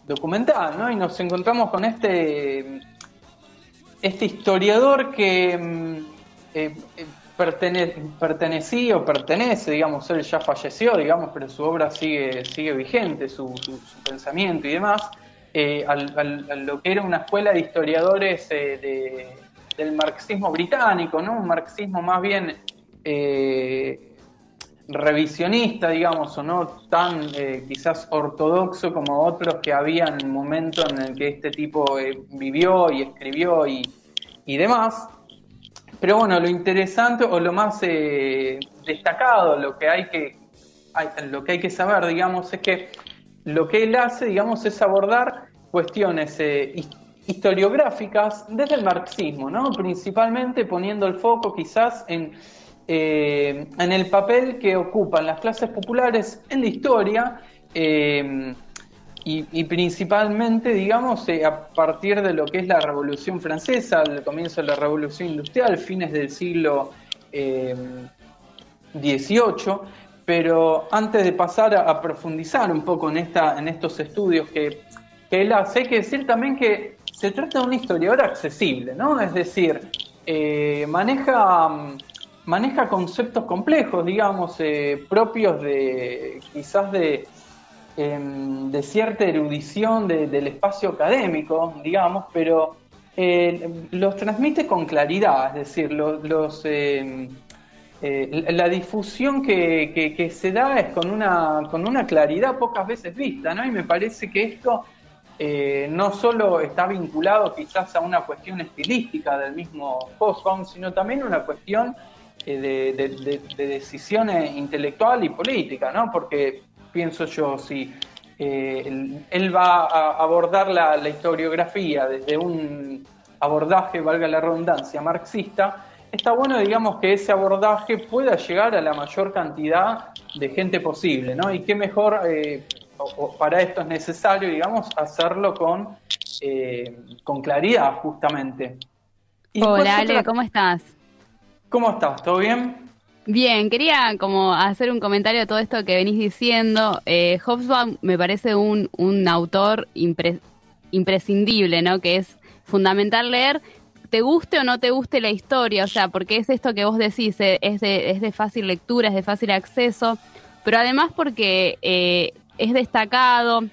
documental, 0.06 0.76
¿no? 0.78 0.90
Y 0.90 0.96
nos 0.96 1.18
encontramos 1.20 1.70
con 1.70 1.84
este, 1.84 2.80
este 4.02 4.24
historiador 4.24 5.12
que 5.12 5.56
mm, 5.56 5.98
pertenecía 8.18 8.96
o 8.96 9.04
pertenece, 9.04 9.70
digamos, 9.70 10.10
él 10.10 10.22
ya 10.22 10.40
falleció, 10.40 10.96
digamos, 10.96 11.30
pero 11.32 11.48
su 11.48 11.62
obra 11.62 11.90
sigue, 11.90 12.44
sigue 12.44 12.72
vigente, 12.72 13.28
su, 13.28 13.54
su 13.56 13.78
pensamiento 14.02 14.66
y 14.66 14.72
demás. 14.72 15.10
Eh, 15.56 15.84
a 15.86 15.94
lo 15.94 16.82
que 16.82 16.90
era 16.90 17.00
una 17.00 17.18
escuela 17.18 17.52
de 17.52 17.60
historiadores 17.60 18.48
eh, 18.50 19.36
del 19.76 19.92
marxismo 19.92 20.50
británico, 20.50 21.22
¿no? 21.22 21.38
Un 21.38 21.46
marxismo 21.46 22.02
más 22.02 22.20
bien 22.20 22.56
eh, 23.04 24.16
revisionista, 24.88 25.90
digamos, 25.90 26.36
o 26.36 26.42
no 26.42 26.66
tan 26.90 27.28
quizás 27.68 28.08
ortodoxo 28.10 28.92
como 28.92 29.24
otros 29.24 29.58
que 29.62 29.72
había 29.72 30.06
en 30.06 30.22
el 30.22 30.26
momento 30.26 30.82
en 30.90 31.00
el 31.00 31.14
que 31.14 31.28
este 31.28 31.52
tipo 31.52 31.98
vivió 32.30 32.90
y 32.90 33.02
escribió 33.02 33.64
y, 33.64 33.84
demás. 34.56 35.08
Pero 36.00 36.16
bueno, 36.16 36.40
lo 36.40 36.48
interesante 36.48 37.22
o 37.22 37.38
lo 37.38 37.52
más 37.52 37.80
destacado, 37.80 39.56
lo 39.56 39.78
que 39.78 39.88
hay 39.88 40.08
que, 40.08 40.36
lo 41.30 41.44
que 41.44 41.52
hay 41.52 41.60
que 41.60 41.70
saber, 41.70 42.06
digamos, 42.06 42.52
es 42.52 42.58
que 42.58 42.90
lo 43.44 43.68
que 43.68 43.84
él 43.84 43.94
hace, 43.94 44.26
digamos, 44.26 44.64
es 44.64 44.80
abordar 44.80 45.48
cuestiones 45.70 46.38
eh, 46.40 46.74
historiográficas 47.26 48.46
desde 48.48 48.76
el 48.76 48.84
marxismo, 48.84 49.50
¿no? 49.50 49.70
Principalmente 49.70 50.64
poniendo 50.64 51.06
el 51.06 51.14
foco 51.14 51.54
quizás 51.54 52.04
en, 52.08 52.32
eh, 52.88 53.66
en 53.78 53.92
el 53.92 54.06
papel 54.06 54.58
que 54.58 54.76
ocupan 54.76 55.26
las 55.26 55.40
clases 55.40 55.68
populares 55.70 56.42
en 56.48 56.60
la 56.60 56.66
historia 56.66 57.40
eh, 57.74 58.54
y, 59.26 59.64
principalmente, 59.64 60.68
digamos, 60.74 61.26
a 61.46 61.68
partir 61.68 62.20
de 62.20 62.34
lo 62.34 62.44
que 62.44 62.58
es 62.58 62.68
la 62.68 62.78
Revolución 62.78 63.40
Francesa, 63.40 64.02
el 64.02 64.22
comienzo 64.22 64.60
de 64.60 64.66
la 64.66 64.76
Revolución 64.76 65.30
Industrial, 65.30 65.78
fines 65.78 66.12
del 66.12 66.28
siglo 66.28 66.92
XVIII, 68.92 69.80
pero 70.24 70.88
antes 70.90 71.24
de 71.24 71.32
pasar 71.32 71.74
a, 71.74 72.00
profundizar 72.00 72.70
un 72.72 72.82
poco 72.82 73.10
en, 73.10 73.18
esta, 73.18 73.58
en 73.58 73.68
estos 73.68 74.00
estudios 74.00 74.48
que, 74.48 74.82
que 75.30 75.42
él 75.42 75.52
hace, 75.52 75.80
hay 75.80 75.86
que 75.86 75.96
decir 75.96 76.26
también 76.26 76.56
que 76.56 76.96
se 77.12 77.30
trata 77.30 77.60
de 77.60 77.66
un 77.66 77.72
historiador 77.72 78.22
accesible, 78.22 78.94
¿no? 78.94 79.20
Es 79.20 79.32
decir, 79.34 79.90
eh, 80.26 80.86
maneja, 80.88 81.70
maneja 82.46 82.88
conceptos 82.88 83.44
complejos, 83.44 84.04
digamos, 84.04 84.56
eh, 84.58 85.04
propios 85.08 85.62
de 85.62 86.40
quizás 86.52 86.90
de, 86.90 87.26
em, 87.96 88.70
de 88.70 88.82
cierta 88.82 89.24
erudición 89.24 90.08
del 90.08 90.46
espacio 90.46 90.90
académico, 90.90 91.74
digamos, 91.84 92.24
pero 92.32 92.76
eh, 93.16 93.86
los 93.92 94.16
transmite 94.16 94.66
con 94.66 94.86
claridad, 94.86 95.56
es 95.56 95.68
decir, 95.68 95.92
los, 95.92 96.22
los 96.24 96.62
em, 96.64 97.28
eh, 98.02 98.46
la 98.50 98.68
difusión 98.68 99.42
que, 99.42 100.30
se 100.32 100.52
da 100.52 100.78
es 100.78 100.92
con 100.92 101.10
una, 101.10 101.62
con 101.70 101.86
una 101.86 102.06
claridad 102.06 102.58
pocas 102.58 102.86
veces 102.86 103.14
vista, 103.14 103.54
¿no? 103.54 103.64
Y 103.64 103.70
me 103.70 103.84
parece 103.84 104.30
que 104.30 104.42
esto 104.42 104.84
eh, 105.38 105.88
no 105.90 106.12
solo 106.12 106.60
está 106.60 106.86
vinculado 106.86 107.54
quizás 107.54 107.94
a 107.96 108.00
una 108.00 108.20
cuestión 108.22 108.60
estilística 108.60 109.38
del 109.38 109.54
mismo 109.54 110.10
Hobsbawm, 110.18 110.64
sino 110.64 110.92
también 110.92 111.22
una 111.22 111.40
cuestión 111.44 111.96
eh, 112.44 112.92
de, 112.94 113.40
de, 113.56 113.66
decisión 113.66 114.28
intelectual 114.28 115.24
y 115.24 115.30
política, 115.30 115.92
¿no? 115.92 116.10
Porque 116.12 116.62
pienso 116.92 117.24
yo, 117.26 117.56
si 117.58 117.94
él, 118.36 119.54
va 119.54 119.86
a 119.86 120.22
abordar 120.22 120.68
la 120.68 121.08
historiografía 121.08 122.06
desde 122.06 122.36
un 122.36 123.06
abordaje, 123.40 124.00
valga 124.00 124.26
la 124.26 124.40
redundancia, 124.40 125.00
marxista, 125.00 125.86
está 126.14 126.32
bueno, 126.32 126.58
digamos, 126.58 126.96
que 127.00 127.12
ese 127.12 127.32
abordaje 127.32 127.98
pueda 127.98 128.36
llegar 128.36 128.74
a 128.74 128.80
la 128.80 128.94
mayor 128.94 129.32
cantidad 129.32 130.10
de 130.34 130.48
gente 130.48 130.80
posible, 130.80 131.34
¿no? 131.34 131.52
Y 131.52 131.60
qué 131.60 131.74
mejor, 131.74 132.20
eh, 132.26 132.62
para 133.38 133.60
esto 133.60 133.80
es 133.80 133.86
necesario, 133.86 134.48
digamos, 134.48 134.88
hacerlo 134.96 135.54
con, 135.54 135.88
eh, 136.40 136.96
con 137.24 137.42
claridad, 137.42 137.94
justamente. 137.96 138.76
Hola, 139.60 139.98
Ale, 139.98 140.24
¿cómo 140.24 140.42
estás? 140.42 140.82
¿Cómo 141.68 141.90
estás? 141.90 142.22
¿Todo 142.22 142.38
bien? 142.38 142.76
Bien, 143.26 143.70
quería 143.70 144.16
como 144.18 144.54
hacer 144.54 144.90
un 144.90 145.00
comentario 145.00 145.40
de 145.40 145.46
todo 145.46 145.58
esto 145.58 145.84
que 145.84 145.96
venís 145.96 146.18
diciendo. 146.18 147.00
Eh, 147.06 147.38
Hobsbawm 147.44 147.96
me 148.02 148.18
parece 148.18 148.54
un, 148.54 148.90
un 148.96 149.26
autor 149.26 149.88
imprescindible, 150.92 151.82
¿no? 151.82 152.00
Que 152.00 152.16
es 152.16 152.36
fundamental 152.64 153.30
leer, 153.30 153.62
te 154.14 154.20
guste 154.20 154.60
o 154.60 154.62
no 154.62 154.78
te 154.78 154.92
guste 154.92 155.20
la 155.20 155.30
historia, 155.30 155.82
o 155.82 155.88
sea, 155.88 156.06
porque 156.06 156.36
es 156.36 156.48
esto 156.48 156.72
que 156.72 156.84
vos 156.84 156.98
decís, 156.98 157.34
eh, 157.40 157.58
es 157.62 157.80
de, 157.80 158.12
es 158.12 158.20
de 158.20 158.30
fácil 158.30 158.68
lectura, 158.68 159.08
es 159.08 159.14
de 159.16 159.24
fácil 159.24 159.50
acceso, 159.50 160.18
pero 160.64 160.78
además 160.78 161.10
porque 161.16 161.80
eh, 161.82 162.32
es 162.56 162.72
destacado, 162.74 163.64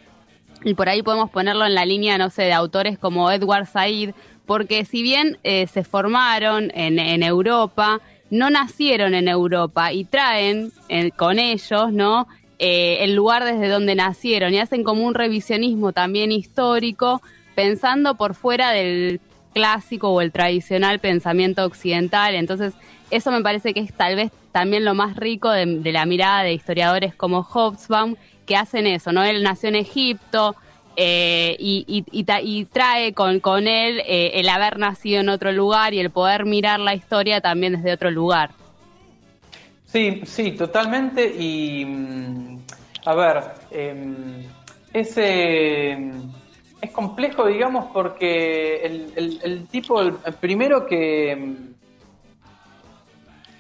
y 0.64 0.74
por 0.74 0.90
ahí 0.90 1.04
podemos 1.04 1.30
ponerlo 1.30 1.64
en 1.64 1.76
la 1.76 1.86
línea, 1.86 2.18
no 2.18 2.32
sé, 2.32 2.42
de 2.42 2.54
autores 2.54 2.98
como 2.98 3.30
Edward 3.30 3.68
Said, 3.68 4.16
porque 4.48 4.84
si 4.84 5.04
bien 5.04 5.38
eh, 5.44 5.68
se 5.68 5.84
formaron 5.84 6.72
en, 6.74 6.98
en, 6.98 7.22
Europa, 7.22 8.02
no 8.32 8.50
nacieron 8.50 9.14
en 9.14 9.28
Europa 9.28 9.94
y 9.94 10.06
traen 10.06 10.72
con 11.18 11.38
ellos, 11.38 11.94
¿no? 11.94 12.28
el 12.58 13.14
lugar 13.14 13.44
desde 13.44 13.68
donde 13.68 13.94
nacieron 13.94 14.56
y 14.56 14.60
hacen 14.60 14.84
como 14.84 15.06
un 15.06 15.14
revisionismo 15.14 15.94
también 15.94 16.32
histórico, 16.32 17.22
pensando 17.54 18.16
por 18.16 18.34
fuera 18.34 18.72
del 18.72 19.20
clásico 19.54 20.10
o 20.10 20.22
el 20.22 20.32
tradicional 20.32 21.00
pensamiento 21.00 21.66
occidental. 21.66 22.36
Entonces, 22.36 22.74
eso 23.10 23.32
me 23.32 23.42
parece 23.42 23.74
que 23.74 23.82
es 23.82 23.94
tal 23.94 24.16
vez 24.16 24.32
también 24.52 24.86
lo 24.86 24.94
más 24.94 25.16
rico 25.16 25.50
de, 25.50 25.66
la 25.92 26.06
mirada 26.06 26.44
de 26.44 26.54
historiadores 26.54 27.16
como 27.16 27.44
Hobsbawm, 27.44 28.16
que 28.46 28.56
hacen 28.56 28.88
eso, 28.88 29.12
¿no? 29.12 29.24
Él 29.24 29.44
nació 29.44 29.70
en 29.70 29.76
Egipto 29.76 30.56
eh, 30.96 31.56
y, 31.60 32.66
trae 32.66 33.14
con, 33.14 33.68
él 33.68 34.02
eh, 34.06 34.32
el 34.36 34.50
haber 34.50 34.78
nacido 34.78 35.22
en 35.22 35.30
otro 35.30 35.52
lugar 35.52 35.94
y 35.94 36.00
el 36.00 36.10
poder 36.10 36.46
mirar 36.46 36.80
la 36.80 36.96
historia 36.96 37.40
también 37.40 37.74
desde 37.74 37.94
otro 37.94 38.12
lugar. 38.12 38.52
Sí, 39.86 40.22
sí, 40.26 40.52
totalmente. 40.52 41.36
Y, 41.38 41.86
mm, 41.86 42.60
a 43.06 43.16
ver, 43.16 43.44
em, 43.72 44.44
ese 44.94 45.98
es 46.82 46.92
complejo, 46.92 47.46
digamos, 47.46 47.86
porque 47.94 48.84
el, 48.84 49.68
tipo, 49.68 50.02
el, 50.02 50.14
primero 50.40 50.88
que, 50.88 51.56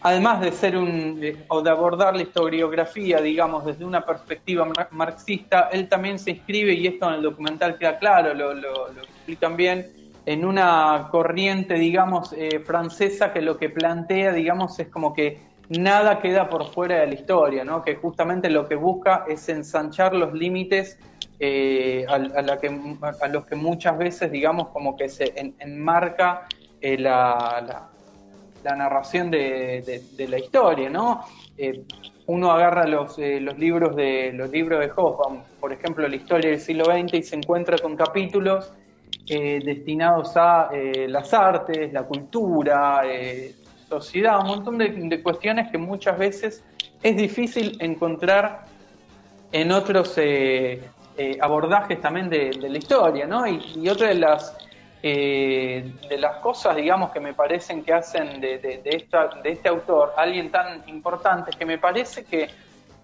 además 0.01 0.41
de 0.41 0.51
ser 0.51 0.75
un, 0.75 1.21
o 1.47 1.61
de 1.61 1.69
abordar 1.69 2.15
la 2.15 2.23
historiografía, 2.23 3.21
digamos, 3.21 3.63
desde 3.65 3.85
una 3.85 4.03
perspectiva 4.03 4.67
marxista, 4.89 5.69
él 5.71 5.87
también 5.87 6.17
se 6.17 6.31
inscribe, 6.31 6.73
y 6.73 6.87
esto 6.87 7.07
en 7.09 7.15
el 7.15 7.21
documental 7.21 7.77
queda 7.77 7.99
claro, 7.99 8.33
lo, 8.33 8.55
lo, 8.55 8.87
explican 9.03 9.55
bien, 9.55 9.91
en 10.25 10.43
una 10.43 11.07
corriente, 11.11 11.75
digamos, 11.75 12.33
eh, 12.33 12.59
francesa 12.59 13.33
que 13.33 13.41
lo 13.41 13.57
que 13.57 13.69
plantea, 13.69 14.33
digamos, 14.33 14.79
es 14.79 14.87
como 14.87 15.13
que 15.13 15.39
nada 15.69 16.19
queda 16.19 16.49
por 16.49 16.67
fuera 16.71 16.99
de 16.99 17.07
la 17.07 17.13
historia, 17.13 17.63
¿no? 17.63 17.81
Que 17.81 17.95
justamente 17.95 18.49
lo 18.49 18.67
que 18.67 18.75
busca 18.75 19.25
es 19.27 19.47
ensanchar 19.49 20.13
los 20.13 20.33
límites 20.33 20.99
eh, 21.43 22.05
a, 22.07 22.19
la 22.19 22.59
que, 22.59 22.67
a, 22.67 23.27
los 23.27 23.47
que 23.47 23.55
muchas 23.55 23.97
veces, 23.97 24.31
digamos, 24.31 24.67
como 24.67 24.95
que 24.95 25.09
se 25.09 25.33
enmarca 25.57 26.47
eh, 26.79 26.99
la, 26.99 27.89
la, 28.63 28.75
narración 28.75 29.31
de, 29.31 30.03
la 30.29 30.37
historia, 30.37 30.87
¿no? 30.91 31.25
Eh, 31.57 31.81
uno 32.27 32.51
agarra 32.51 32.85
los, 32.85 33.17
los 33.17 33.57
libros 33.57 33.95
de 33.95 34.31
los 34.33 34.51
libros 34.51 34.81
de 34.81 34.91
Hoffman, 34.95 35.43
por 35.59 35.73
ejemplo, 35.73 36.07
la 36.07 36.15
historia 36.15 36.51
del 36.51 36.59
siglo 36.59 36.85
XX, 36.85 37.15
y 37.15 37.23
se 37.23 37.37
encuentra 37.37 37.75
con 37.79 37.95
capítulos 37.95 38.71
destinados 39.27 40.37
a 40.37 40.69
las 41.07 41.33
artes, 41.33 41.91
la 41.91 42.03
cultura, 42.03 43.01
sociedad, 43.89 44.41
un 44.41 44.47
montón 44.47 44.77
de, 44.77 44.89
de, 44.89 45.23
cuestiones 45.23 45.71
que 45.71 45.79
muchas 45.79 46.19
veces 46.19 46.63
es 47.01 47.17
difícil 47.17 47.77
encontrar 47.81 48.65
en 49.51 49.71
otros 49.71 50.19
abordajes 51.41 52.01
también 52.01 52.29
de, 52.29 52.53
la 52.53 52.77
historia, 52.77 53.27
¿no? 53.27 53.45
Y, 53.47 53.87
otra 53.89 54.07
de 54.07 54.15
las, 54.15 54.57
eh, 55.03 55.93
de 56.09 56.17
las 56.17 56.37
cosas, 56.37 56.75
digamos, 56.75 57.11
que 57.11 57.19
me 57.19 57.33
parecen 57.33 57.83
que 57.83 57.93
hacen 57.93 58.39
de, 58.41 58.57
de, 58.59 58.81
esta, 58.85 59.29
de 59.43 59.51
este 59.51 59.69
autor 59.69 60.13
alguien 60.17 60.51
tan 60.51 60.83
importante, 60.87 61.51
que 61.57 61.65
me 61.65 61.77
parece 61.77 62.23
que 62.23 62.49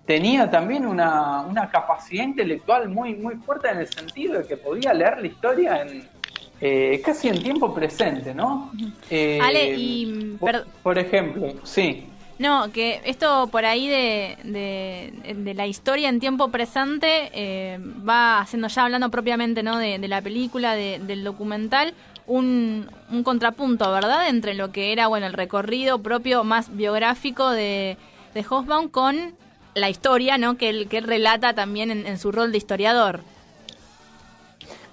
tenía 0.05 0.49
también 0.49 0.85
una, 0.85 1.41
una, 1.41 1.69
capacidad 1.69 2.23
intelectual 2.23 2.89
muy, 2.89 3.15
muy 3.15 3.35
fuerte 3.35 3.69
en 3.69 3.79
el 3.79 3.87
sentido 3.87 4.39
de 4.39 4.47
que 4.47 4.57
podía 4.57 4.93
leer 4.93 5.19
la 5.19 5.27
historia 5.27 5.81
en, 5.81 6.07
eh, 6.61 7.01
casi 7.03 7.27
en 7.27 7.43
tiempo 7.43 7.73
presente, 7.73 8.33
¿no? 8.33 8.71
Ale, 9.11 9.75
y... 9.77 10.37
por 10.81 10.97
ejemplo, 10.97 11.53
sí. 11.63 12.07
No, 12.39 12.71
que 12.71 13.01
esto 13.05 13.47
por 13.47 13.65
ahí 13.65 13.87
de, 13.87 14.37
de, 14.43 15.53
la 15.55 15.65
historia 15.65 16.09
en 16.09 16.19
tiempo 16.19 16.49
presente 16.49 17.31
eh, 17.33 17.79
va 18.07 18.39
haciendo 18.39 18.67
ya 18.67 18.83
hablando 18.83 19.09
propiamente 19.09 19.63
¿no? 19.63 19.77
de, 19.79 19.97
la 20.07 20.21
película, 20.21 20.75
del 20.75 21.23
documental, 21.23 21.95
un, 22.27 22.89
un, 23.09 23.23
contrapunto, 23.23 23.91
¿verdad? 23.91 24.29
Entre 24.29 24.53
lo 24.53 24.71
que 24.71 24.91
era 24.91 25.07
bueno 25.07 25.25
el 25.25 25.33
recorrido 25.33 25.99
propio 26.03 26.43
más 26.43 26.75
biográfico 26.75 27.49
de, 27.49 27.97
de 28.35 28.43
Hobsbawm 28.43 28.89
con 28.89 29.33
la 29.73 29.89
historia 29.89 30.37
¿no? 30.37 30.57
que, 30.57 30.69
él, 30.69 30.87
que 30.89 31.01
relata 31.01 31.53
también 31.53 31.89
en 31.89 32.17
su 32.19 32.31
rol 32.31 32.51
de 32.51 32.57
historiador. 32.59 33.21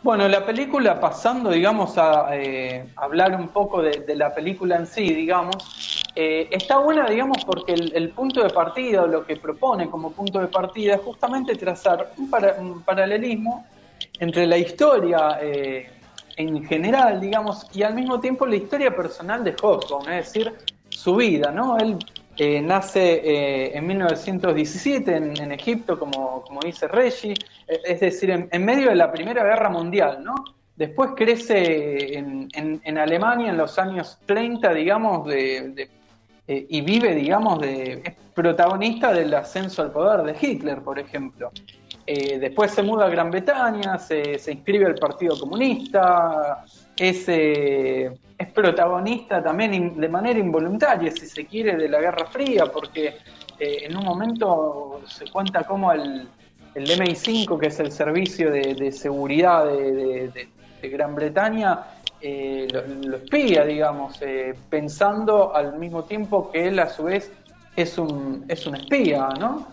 Bueno, 0.04 0.28
la 0.28 0.44
película, 0.44 1.00
pasando, 1.00 1.48
digamos, 1.48 1.96
a 1.96 2.36
eh, 2.36 2.84
hablar 2.94 3.34
un 3.40 3.48
poco 3.48 3.80
de, 3.80 4.04
la 4.14 4.34
película 4.34 4.76
en 4.76 4.86
sí, 4.86 5.14
digamos, 5.14 6.03
eh, 6.16 6.48
está 6.52 6.78
buena, 6.78 7.08
digamos, 7.08 7.44
porque 7.44 7.72
el, 7.72 8.10
punto 8.10 8.42
de 8.42 8.50
partida, 8.50 9.04
lo 9.04 9.26
que 9.26 9.36
propone 9.36 9.90
como 9.90 10.12
punto 10.12 10.38
de 10.38 10.46
partida, 10.46 10.94
es 10.94 11.00
justamente 11.00 11.56
trazar 11.56 12.12
un, 12.16 12.82
paralelismo 12.82 13.66
entre 14.20 14.46
la 14.46 14.56
historia 14.56 15.38
eh, 15.42 15.90
en 16.36 16.64
general, 16.64 17.20
digamos, 17.20 17.66
y 17.74 17.82
al 17.82 17.94
mismo 17.94 18.20
tiempo 18.20 18.46
la 18.46 18.54
historia 18.54 18.94
personal 18.94 19.42
de 19.42 19.56
Hobson, 19.60 20.08
es 20.12 20.32
decir, 20.32 20.52
su 20.88 21.16
vida, 21.16 21.50
¿no? 21.50 21.78
Él 21.78 21.98
eh, 22.36 22.62
nace 22.62 23.76
en 23.76 23.84
1917 23.84 25.16
en, 25.16 25.50
Egipto, 25.52 25.98
como, 25.98 26.44
dice 26.64 26.86
Reggie, 26.86 27.34
es 27.66 27.98
decir, 27.98 28.30
en, 28.30 28.64
medio 28.64 28.90
de 28.90 28.94
la 28.94 29.10
Primera 29.10 29.42
Guerra 29.42 29.68
Mundial, 29.68 30.22
¿no? 30.22 30.34
Después 30.76 31.10
crece 31.16 32.18
en, 32.18 32.48
en, 32.52 32.98
Alemania 32.98 33.50
en 33.50 33.56
los 33.56 33.78
años 33.78 34.18
30, 34.26 34.74
digamos, 34.74 35.26
de, 35.26 35.88
y 36.46 36.80
vive, 36.82 37.14
digamos, 37.14 37.60
de, 37.60 38.02
es 38.04 38.14
protagonista 38.34 39.12
del 39.12 39.32
ascenso 39.32 39.82
al 39.82 39.92
poder 39.92 40.22
de 40.22 40.36
Hitler, 40.40 40.82
por 40.82 40.98
ejemplo. 40.98 41.50
después 42.06 42.72
se 42.72 42.82
muda 42.82 43.06
a 43.06 43.08
Gran 43.08 43.30
Bretaña, 43.30 43.98
se, 43.98 44.38
se 44.38 44.52
inscribe 44.52 44.86
al 44.86 44.96
Partido 44.96 45.38
Comunista, 45.38 46.64
es 46.96 47.28
es 48.38 48.48
protagonista 48.52 49.42
también 49.42 50.00
de 50.00 50.08
manera 50.08 50.38
involuntaria, 50.38 51.10
si 51.10 51.26
se 51.26 51.46
quiere, 51.46 51.76
de 51.76 51.88
la 51.88 52.00
Guerra 52.00 52.26
Fría, 52.26 52.66
porque 52.66 53.16
eh, 53.58 53.78
en 53.82 53.96
un 53.96 54.04
momento 54.04 55.02
se 55.06 55.30
cuenta 55.30 55.62
cómo 55.62 55.92
el, 55.92 56.28
el 56.74 56.84
MI5, 56.84 57.58
que 57.58 57.68
es 57.68 57.78
el 57.80 57.92
servicio 57.92 58.50
de, 58.50 58.92
seguridad 58.92 59.66
de, 59.66 60.48
Gran 60.82 61.14
Bretaña, 61.14 61.78
eh, 62.26 62.66
lo, 63.04 63.16
espía, 63.18 63.66
digamos, 63.66 64.16
eh, 64.22 64.54
pensando 64.70 65.54
al 65.54 65.78
mismo 65.78 66.04
tiempo 66.04 66.50
que 66.50 66.68
él 66.68 66.78
a 66.78 66.88
su 66.88 67.04
vez 67.04 67.30
es 67.76 67.98
un, 67.98 68.46
es 68.48 68.66
un 68.66 68.76
espía, 68.76 69.28
¿no? 69.38 69.68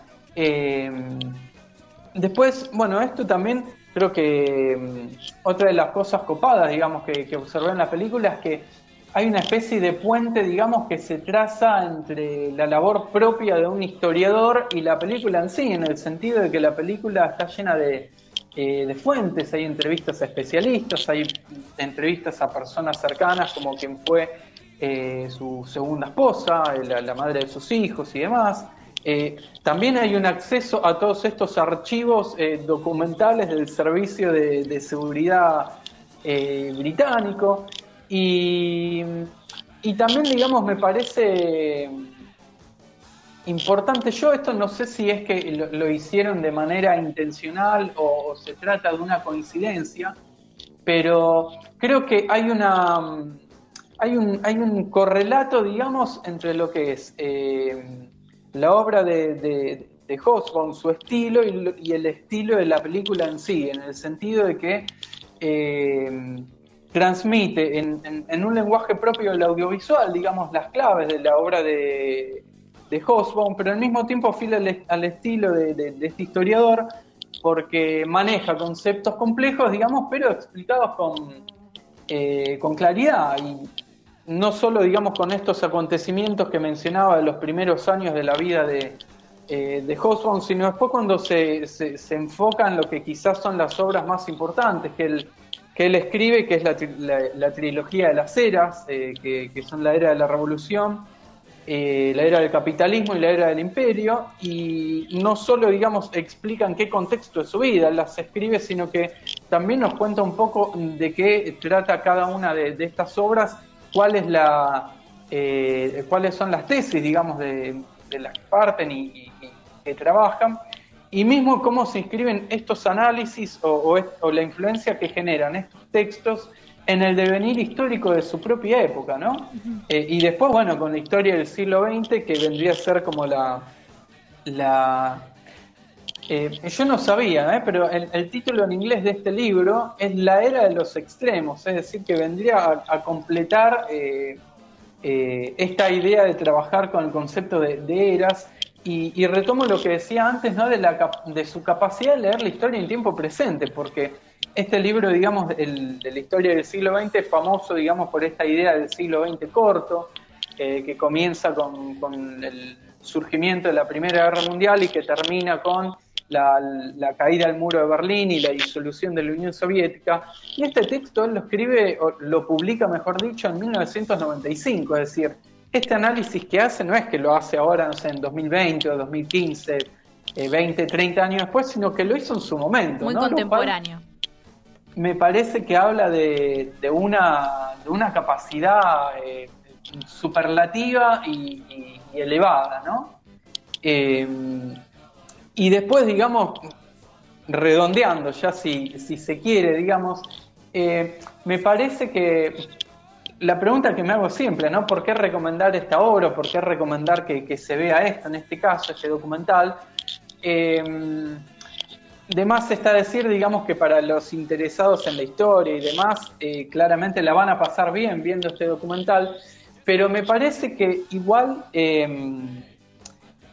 después, 2.14 2.70
bueno, 2.74 3.00
esto 3.00 3.26
también 3.26 3.64
creo 3.94 4.12
que 4.12 4.76
mm, 4.78 5.16
otra 5.44 5.68
de 5.68 5.72
las 5.72 5.92
cosas 5.92 6.22
copadas, 6.24 6.70
digamos, 6.70 7.04
que, 7.04 7.26
que, 7.26 7.36
observé 7.36 7.70
en 7.70 7.78
la 7.78 7.88
película 7.88 8.34
es 8.34 8.38
que 8.40 8.64
hay 9.14 9.26
una 9.26 9.38
especie 9.38 9.80
de 9.80 9.94
puente, 9.94 10.42
digamos, 10.42 10.88
que 10.88 10.98
se 10.98 11.18
traza 11.18 11.84
entre 11.84 12.52
la 12.52 12.66
labor 12.66 13.08
propia 13.10 13.56
de 13.56 13.66
un 13.66 13.82
historiador 13.82 14.68
y 14.74 14.82
la 14.82 14.98
película 14.98 15.40
en 15.40 15.48
sí, 15.48 15.72
en 15.72 15.84
el 15.84 15.96
sentido 15.96 16.42
de 16.42 16.50
que 16.50 16.60
la 16.60 16.76
película 16.76 17.26
está 17.26 17.46
llena 17.46 17.76
de, 17.76 18.10
eh, 18.54 18.94
fuentes, 19.02 19.52
hay 19.54 19.64
entrevistas 19.64 20.22
a 20.22 20.26
especialistas, 20.26 21.08
hay 21.08 21.26
entrevistas 21.78 22.40
a 22.42 22.52
personas 22.52 23.00
cercanas 23.00 23.52
como 23.54 23.74
quien 23.74 23.98
fue 24.06 24.30
eh, 24.80 25.28
su 25.30 25.64
segunda 25.66 26.08
esposa, 26.08 26.62
la, 26.82 27.14
madre 27.14 27.40
de 27.40 27.48
sus 27.48 27.70
hijos 27.70 28.14
y 28.14 28.20
demás. 28.20 28.66
Eh, 29.04 29.36
también 29.62 29.98
hay 29.98 30.14
un 30.14 30.26
acceso 30.26 30.84
a 30.86 30.98
todos 30.98 31.24
estos 31.24 31.58
archivos 31.58 32.34
eh, 32.38 32.62
documentales 32.64 33.48
del 33.48 33.68
Servicio 33.68 34.32
de, 34.32 34.80
Seguridad 34.80 35.72
eh, 36.22 36.72
Británico 36.76 37.66
y, 38.08 39.04
también, 39.96 40.22
digamos, 40.22 40.64
me 40.64 40.76
parece 40.76 41.90
importante, 43.46 44.10
yo 44.10 44.32
esto 44.32 44.52
no 44.52 44.68
sé 44.68 44.86
si 44.86 45.10
es 45.10 45.24
que 45.24 45.52
lo, 45.52 45.90
hicieron 45.90 46.42
de 46.42 46.52
manera 46.52 46.96
intencional 46.96 47.92
o, 47.96 48.34
se 48.36 48.54
trata 48.54 48.92
de 48.92 48.98
una 48.98 49.22
coincidencia, 49.22 50.14
pero 50.84 51.50
creo 51.78 52.06
que 52.06 52.26
hay 52.28 52.50
una... 52.50 53.24
Hay 53.98 54.16
un, 54.16 54.40
hay 54.42 54.56
un 54.56 54.90
correlato, 54.90 55.62
digamos, 55.62 56.20
entre 56.24 56.54
lo 56.54 56.72
que 56.72 56.90
es 56.90 57.14
la 58.52 58.74
obra 58.74 59.04
de, 59.04 59.34
de, 59.34 60.18
su 60.72 60.90
estilo 60.90 61.44
y, 61.44 61.92
el 61.92 62.06
estilo 62.06 62.56
de 62.56 62.66
la 62.66 62.82
película 62.82 63.26
en 63.26 63.38
sí, 63.38 63.70
en 63.70 63.80
el 63.80 63.94
sentido 63.94 64.44
de 64.44 64.58
que 64.58 64.86
eh, 65.38 66.44
transmite 66.92 67.78
en, 67.78 68.44
un 68.44 68.54
lenguaje 68.54 68.94
propio 68.96 69.30
del 69.30 69.42
audiovisual, 69.42 70.12
digamos, 70.12 70.52
las 70.52 70.70
claves 70.72 71.08
de 71.08 71.20
la 71.20 71.36
obra 71.36 71.62
de, 71.62 72.44
de 72.92 73.02
Hosbaum, 73.06 73.56
pero 73.56 73.72
al 73.72 73.78
mismo 73.78 74.04
tiempo 74.04 74.34
fila 74.34 74.58
al, 74.88 75.04
estilo 75.04 75.50
de, 75.52 75.94
este 76.02 76.24
historiador, 76.24 76.86
porque 77.40 78.04
maneja 78.06 78.54
conceptos 78.54 79.14
complejos, 79.14 79.72
digamos, 79.72 80.08
pero 80.10 80.30
explicados 80.30 80.94
con, 80.96 81.46
eh, 82.06 82.58
con 82.60 82.74
claridad. 82.74 83.38
Y 83.38 83.62
no 84.26 84.52
solo, 84.52 84.82
digamos, 84.82 85.18
con 85.18 85.32
estos 85.32 85.64
acontecimientos 85.64 86.50
que 86.50 86.60
mencionaba 86.60 87.16
de 87.16 87.22
los 87.22 87.36
primeros 87.36 87.88
años 87.88 88.12
de 88.12 88.24
la 88.24 88.34
vida 88.34 88.66
de, 88.66 88.98
eh, 89.48 89.82
de 89.82 89.98
sino 90.42 90.66
después 90.66 90.90
cuando 90.90 91.18
se, 91.18 91.66
se, 91.66 92.14
enfoca 92.14 92.68
en 92.68 92.76
lo 92.76 92.82
que 92.82 93.02
quizás 93.02 93.42
son 93.42 93.56
las 93.56 93.80
obras 93.80 94.06
más 94.06 94.28
importantes 94.28 94.92
que 94.98 95.06
él, 95.06 95.30
que 95.74 95.86
él 95.86 95.94
escribe, 95.94 96.46
que 96.46 96.56
es 96.56 96.62
la, 96.64 97.52
trilogía 97.54 98.08
de 98.08 98.14
las 98.14 98.36
eras, 98.36 98.84
eh, 98.88 99.14
que, 99.22 99.62
son 99.62 99.82
la 99.82 99.94
era 99.94 100.10
de 100.10 100.16
la 100.16 100.26
revolución, 100.26 101.06
eh, 101.66 102.12
la 102.14 102.22
era 102.22 102.40
del 102.40 102.50
capitalismo 102.50 103.14
y 103.14 103.20
la 103.20 103.30
era 103.30 103.46
del 103.48 103.60
imperio, 103.60 104.26
y 104.40 105.18
no 105.22 105.36
solo, 105.36 105.68
digamos, 105.70 106.10
explican 106.12 106.74
qué 106.74 106.88
contexto 106.88 107.40
de 107.40 107.46
su 107.46 107.58
vida 107.60 107.90
las 107.90 108.18
escribe, 108.18 108.58
sino 108.58 108.90
que 108.90 109.12
también 109.48 109.80
nos 109.80 109.94
cuenta 109.94 110.22
un 110.22 110.36
poco 110.36 110.72
de 110.74 111.12
qué 111.12 111.56
trata 111.60 112.02
cada 112.02 112.26
una 112.26 112.54
de, 112.54 112.76
estas 112.84 113.16
obras, 113.18 113.56
cuál 113.92 114.16
es 114.16 114.26
la, 114.26 114.92
cuáles 116.08 116.34
son 116.34 116.50
las 116.50 116.66
tesis, 116.66 117.02
digamos, 117.02 117.38
de, 117.38 117.80
de 118.12 118.18
las 118.18 118.32
que 118.32 118.40
parten 118.48 118.90
y, 118.90 119.32
que 119.84 119.94
trabajan, 119.94 120.58
y 121.10 121.24
mismo 121.24 121.60
cómo 121.60 121.84
se 121.84 121.98
inscriben 121.98 122.46
estos 122.48 122.86
análisis 122.86 123.58
o, 123.62 123.98
la 124.32 124.42
influencia 124.42 124.98
que 124.98 125.08
generan 125.08 125.56
estos 125.56 125.84
textos 125.90 126.50
en 126.86 127.02
el 127.02 127.16
devenir 127.16 127.58
histórico 127.58 128.12
de 128.12 128.22
su 128.22 128.40
propia 128.40 128.82
época, 128.82 129.18
¿no? 129.18 129.50
Eh, 129.88 130.06
y 130.08 130.20
después, 130.20 130.50
bueno, 130.50 130.78
con 130.78 130.92
la 130.92 130.98
historia 130.98 131.36
del 131.36 131.46
siglo 131.46 131.84
XX, 131.84 132.24
que 132.24 132.38
vendría 132.40 132.72
a 132.72 132.74
ser 132.74 133.02
como 133.02 133.26
la... 133.26 133.62
la 134.44 135.22
eh, 136.28 136.50
yo 136.68 136.84
no 136.84 136.98
sabía, 136.98 137.56
¿eh? 137.56 137.62
pero 137.64 137.90
el, 137.90 138.30
título 138.30 138.64
en 138.64 138.72
inglés 138.72 139.04
de 139.04 139.10
este 139.10 139.30
libro 139.32 139.94
es 139.98 140.14
La 140.14 140.42
Era 140.42 140.68
de 140.68 140.74
los 140.74 140.96
Extremos, 140.96 141.66
es 141.66 141.74
decir, 141.74 142.04
que 142.04 142.14
vendría 142.14 142.82
a, 142.86 143.02
completar 143.02 143.86
esta 145.02 145.90
idea 145.90 146.24
de 146.24 146.34
trabajar 146.34 146.90
con 146.90 147.04
el 147.04 147.10
concepto 147.10 147.58
de 147.60 148.14
eras 148.14 148.48
y, 148.84 149.26
retomo 149.26 149.64
lo 149.66 149.80
que 149.80 149.90
decía 149.90 150.28
antes, 150.28 150.54
¿no? 150.54 150.68
De, 150.68 150.78
la, 150.78 151.10
de 151.26 151.44
su 151.44 151.62
capacidad 151.62 152.16
de 152.16 152.22
leer 152.22 152.42
la 152.42 152.48
historia 152.48 152.80
en 152.80 152.88
tiempo 152.88 153.14
presente, 153.14 153.68
porque 153.68 154.12
este 154.54 154.78
libro, 154.78 155.10
digamos, 155.10 155.52
el, 155.56 155.98
de 155.98 156.10
la 156.10 156.18
historia 156.18 156.54
del 156.54 156.64
siglo 156.64 156.98
XX 156.98 157.14
es 157.16 157.28
famoso, 157.28 157.74
digamos, 157.74 158.10
por 158.10 158.24
esta 158.24 158.44
idea 158.44 158.74
del 158.74 158.90
siglo 158.90 159.26
XX 159.26 159.50
corto, 159.50 160.10
eh, 160.58 160.82
que 160.84 160.96
comienza 160.96 161.54
con, 161.54 161.96
con, 161.96 162.44
el 162.44 162.76
surgimiento 163.00 163.68
de 163.68 163.74
la 163.74 163.88
Primera 163.88 164.24
Guerra 164.24 164.42
Mundial 164.48 164.82
y 164.82 164.88
que 164.88 165.02
termina 165.02 165.60
con 165.60 165.94
la, 166.28 166.60
la, 166.96 167.14
caída 167.14 167.48
del 167.48 167.58
muro 167.58 167.80
de 167.80 167.86
Berlín 167.86 168.30
y 168.30 168.40
la 168.40 168.50
disolución 168.50 169.14
de 169.14 169.22
la 169.24 169.32
Unión 169.32 169.52
Soviética. 169.52 170.24
Y 170.56 170.64
este 170.64 170.82
texto 170.82 171.24
él 171.24 171.34
lo 171.34 171.40
escribe, 171.40 171.98
o 172.00 172.14
lo 172.20 172.46
publica, 172.46 172.86
mejor 172.86 173.20
dicho, 173.20 173.48
en 173.48 173.58
1995, 173.58 174.96
es 174.96 175.00
decir, 175.00 175.36
este 175.72 175.94
análisis 175.94 176.44
que 176.44 176.60
hace 176.60 176.84
no 176.84 176.94
es 176.94 177.06
que 177.06 177.18
lo 177.18 177.34
hace 177.34 177.56
ahora, 177.56 177.86
no 177.86 177.94
sé, 177.94 178.08
en 178.08 178.20
2020 178.20 178.90
o 178.90 178.98
2015, 178.98 179.78
20, 180.50 180.86
30 180.86 181.22
años 181.22 181.42
después, 181.42 181.68
sino 181.68 181.92
que 181.92 182.04
lo 182.04 182.16
hizo 182.16 182.34
en 182.34 182.40
su 182.40 182.58
momento. 182.58 183.04
Muy 183.04 183.14
contemporáneo. 183.14 184.11
Me 184.96 185.14
parece 185.14 185.64
que 185.64 185.76
habla 185.76 186.10
de, 186.10 186.72
una, 186.90 187.72
de 187.82 187.90
una 187.90 188.12
capacidad 188.12 189.16
eh, 189.24 189.48
superlativa 190.06 191.22
y, 191.26 191.98
elevada, 192.12 192.82
¿no? 192.84 193.20
Eh, 193.82 194.26
y 195.54 195.70
después, 195.70 196.06
digamos, 196.06 196.60
redondeando, 197.48 198.30
ya 198.30 198.52
si, 198.52 198.98
si 198.98 199.16
se 199.16 199.38
quiere, 199.38 199.76
digamos, 199.76 200.22
eh, 200.72 201.18
me 201.44 201.58
parece 201.58 202.10
que 202.10 202.54
la 203.40 203.58
pregunta 203.58 203.94
que 203.94 204.02
me 204.02 204.12
hago 204.12 204.30
siempre, 204.30 204.70
¿no? 204.70 204.86
¿Por 204.86 205.02
qué 205.02 205.14
recomendar 205.14 205.74
esta 205.74 206.00
obra? 206.00 206.34
¿Por 206.34 206.48
qué 206.50 206.60
recomendar 206.60 207.26
que, 207.26 207.56
se 207.56 207.76
vea 207.76 207.98
esto, 208.06 208.28
en 208.28 208.36
este 208.36 208.58
caso, 208.58 208.92
este 208.92 209.08
documental? 209.08 209.76
De 212.28 212.44
más 212.44 212.70
está 212.70 212.92
decir, 212.92 213.28
digamos, 213.28 213.66
que 213.66 213.74
para 213.74 214.00
los 214.00 214.32
interesados 214.32 215.06
en 215.06 215.16
la 215.16 215.24
historia 215.24 215.76
y 215.76 215.80
demás, 215.80 216.32
eh, 216.40 216.68
claramente 216.68 217.22
la 217.22 217.32
van 217.32 217.48
a 217.48 217.58
pasar 217.58 217.92
bien 217.92 218.22
viendo 218.22 218.48
este 218.48 218.66
documental, 218.66 219.36
pero 219.84 220.08
me 220.08 220.22
parece 220.22 220.76
que 220.76 221.02
igual, 221.10 221.64
eh, 221.72 222.04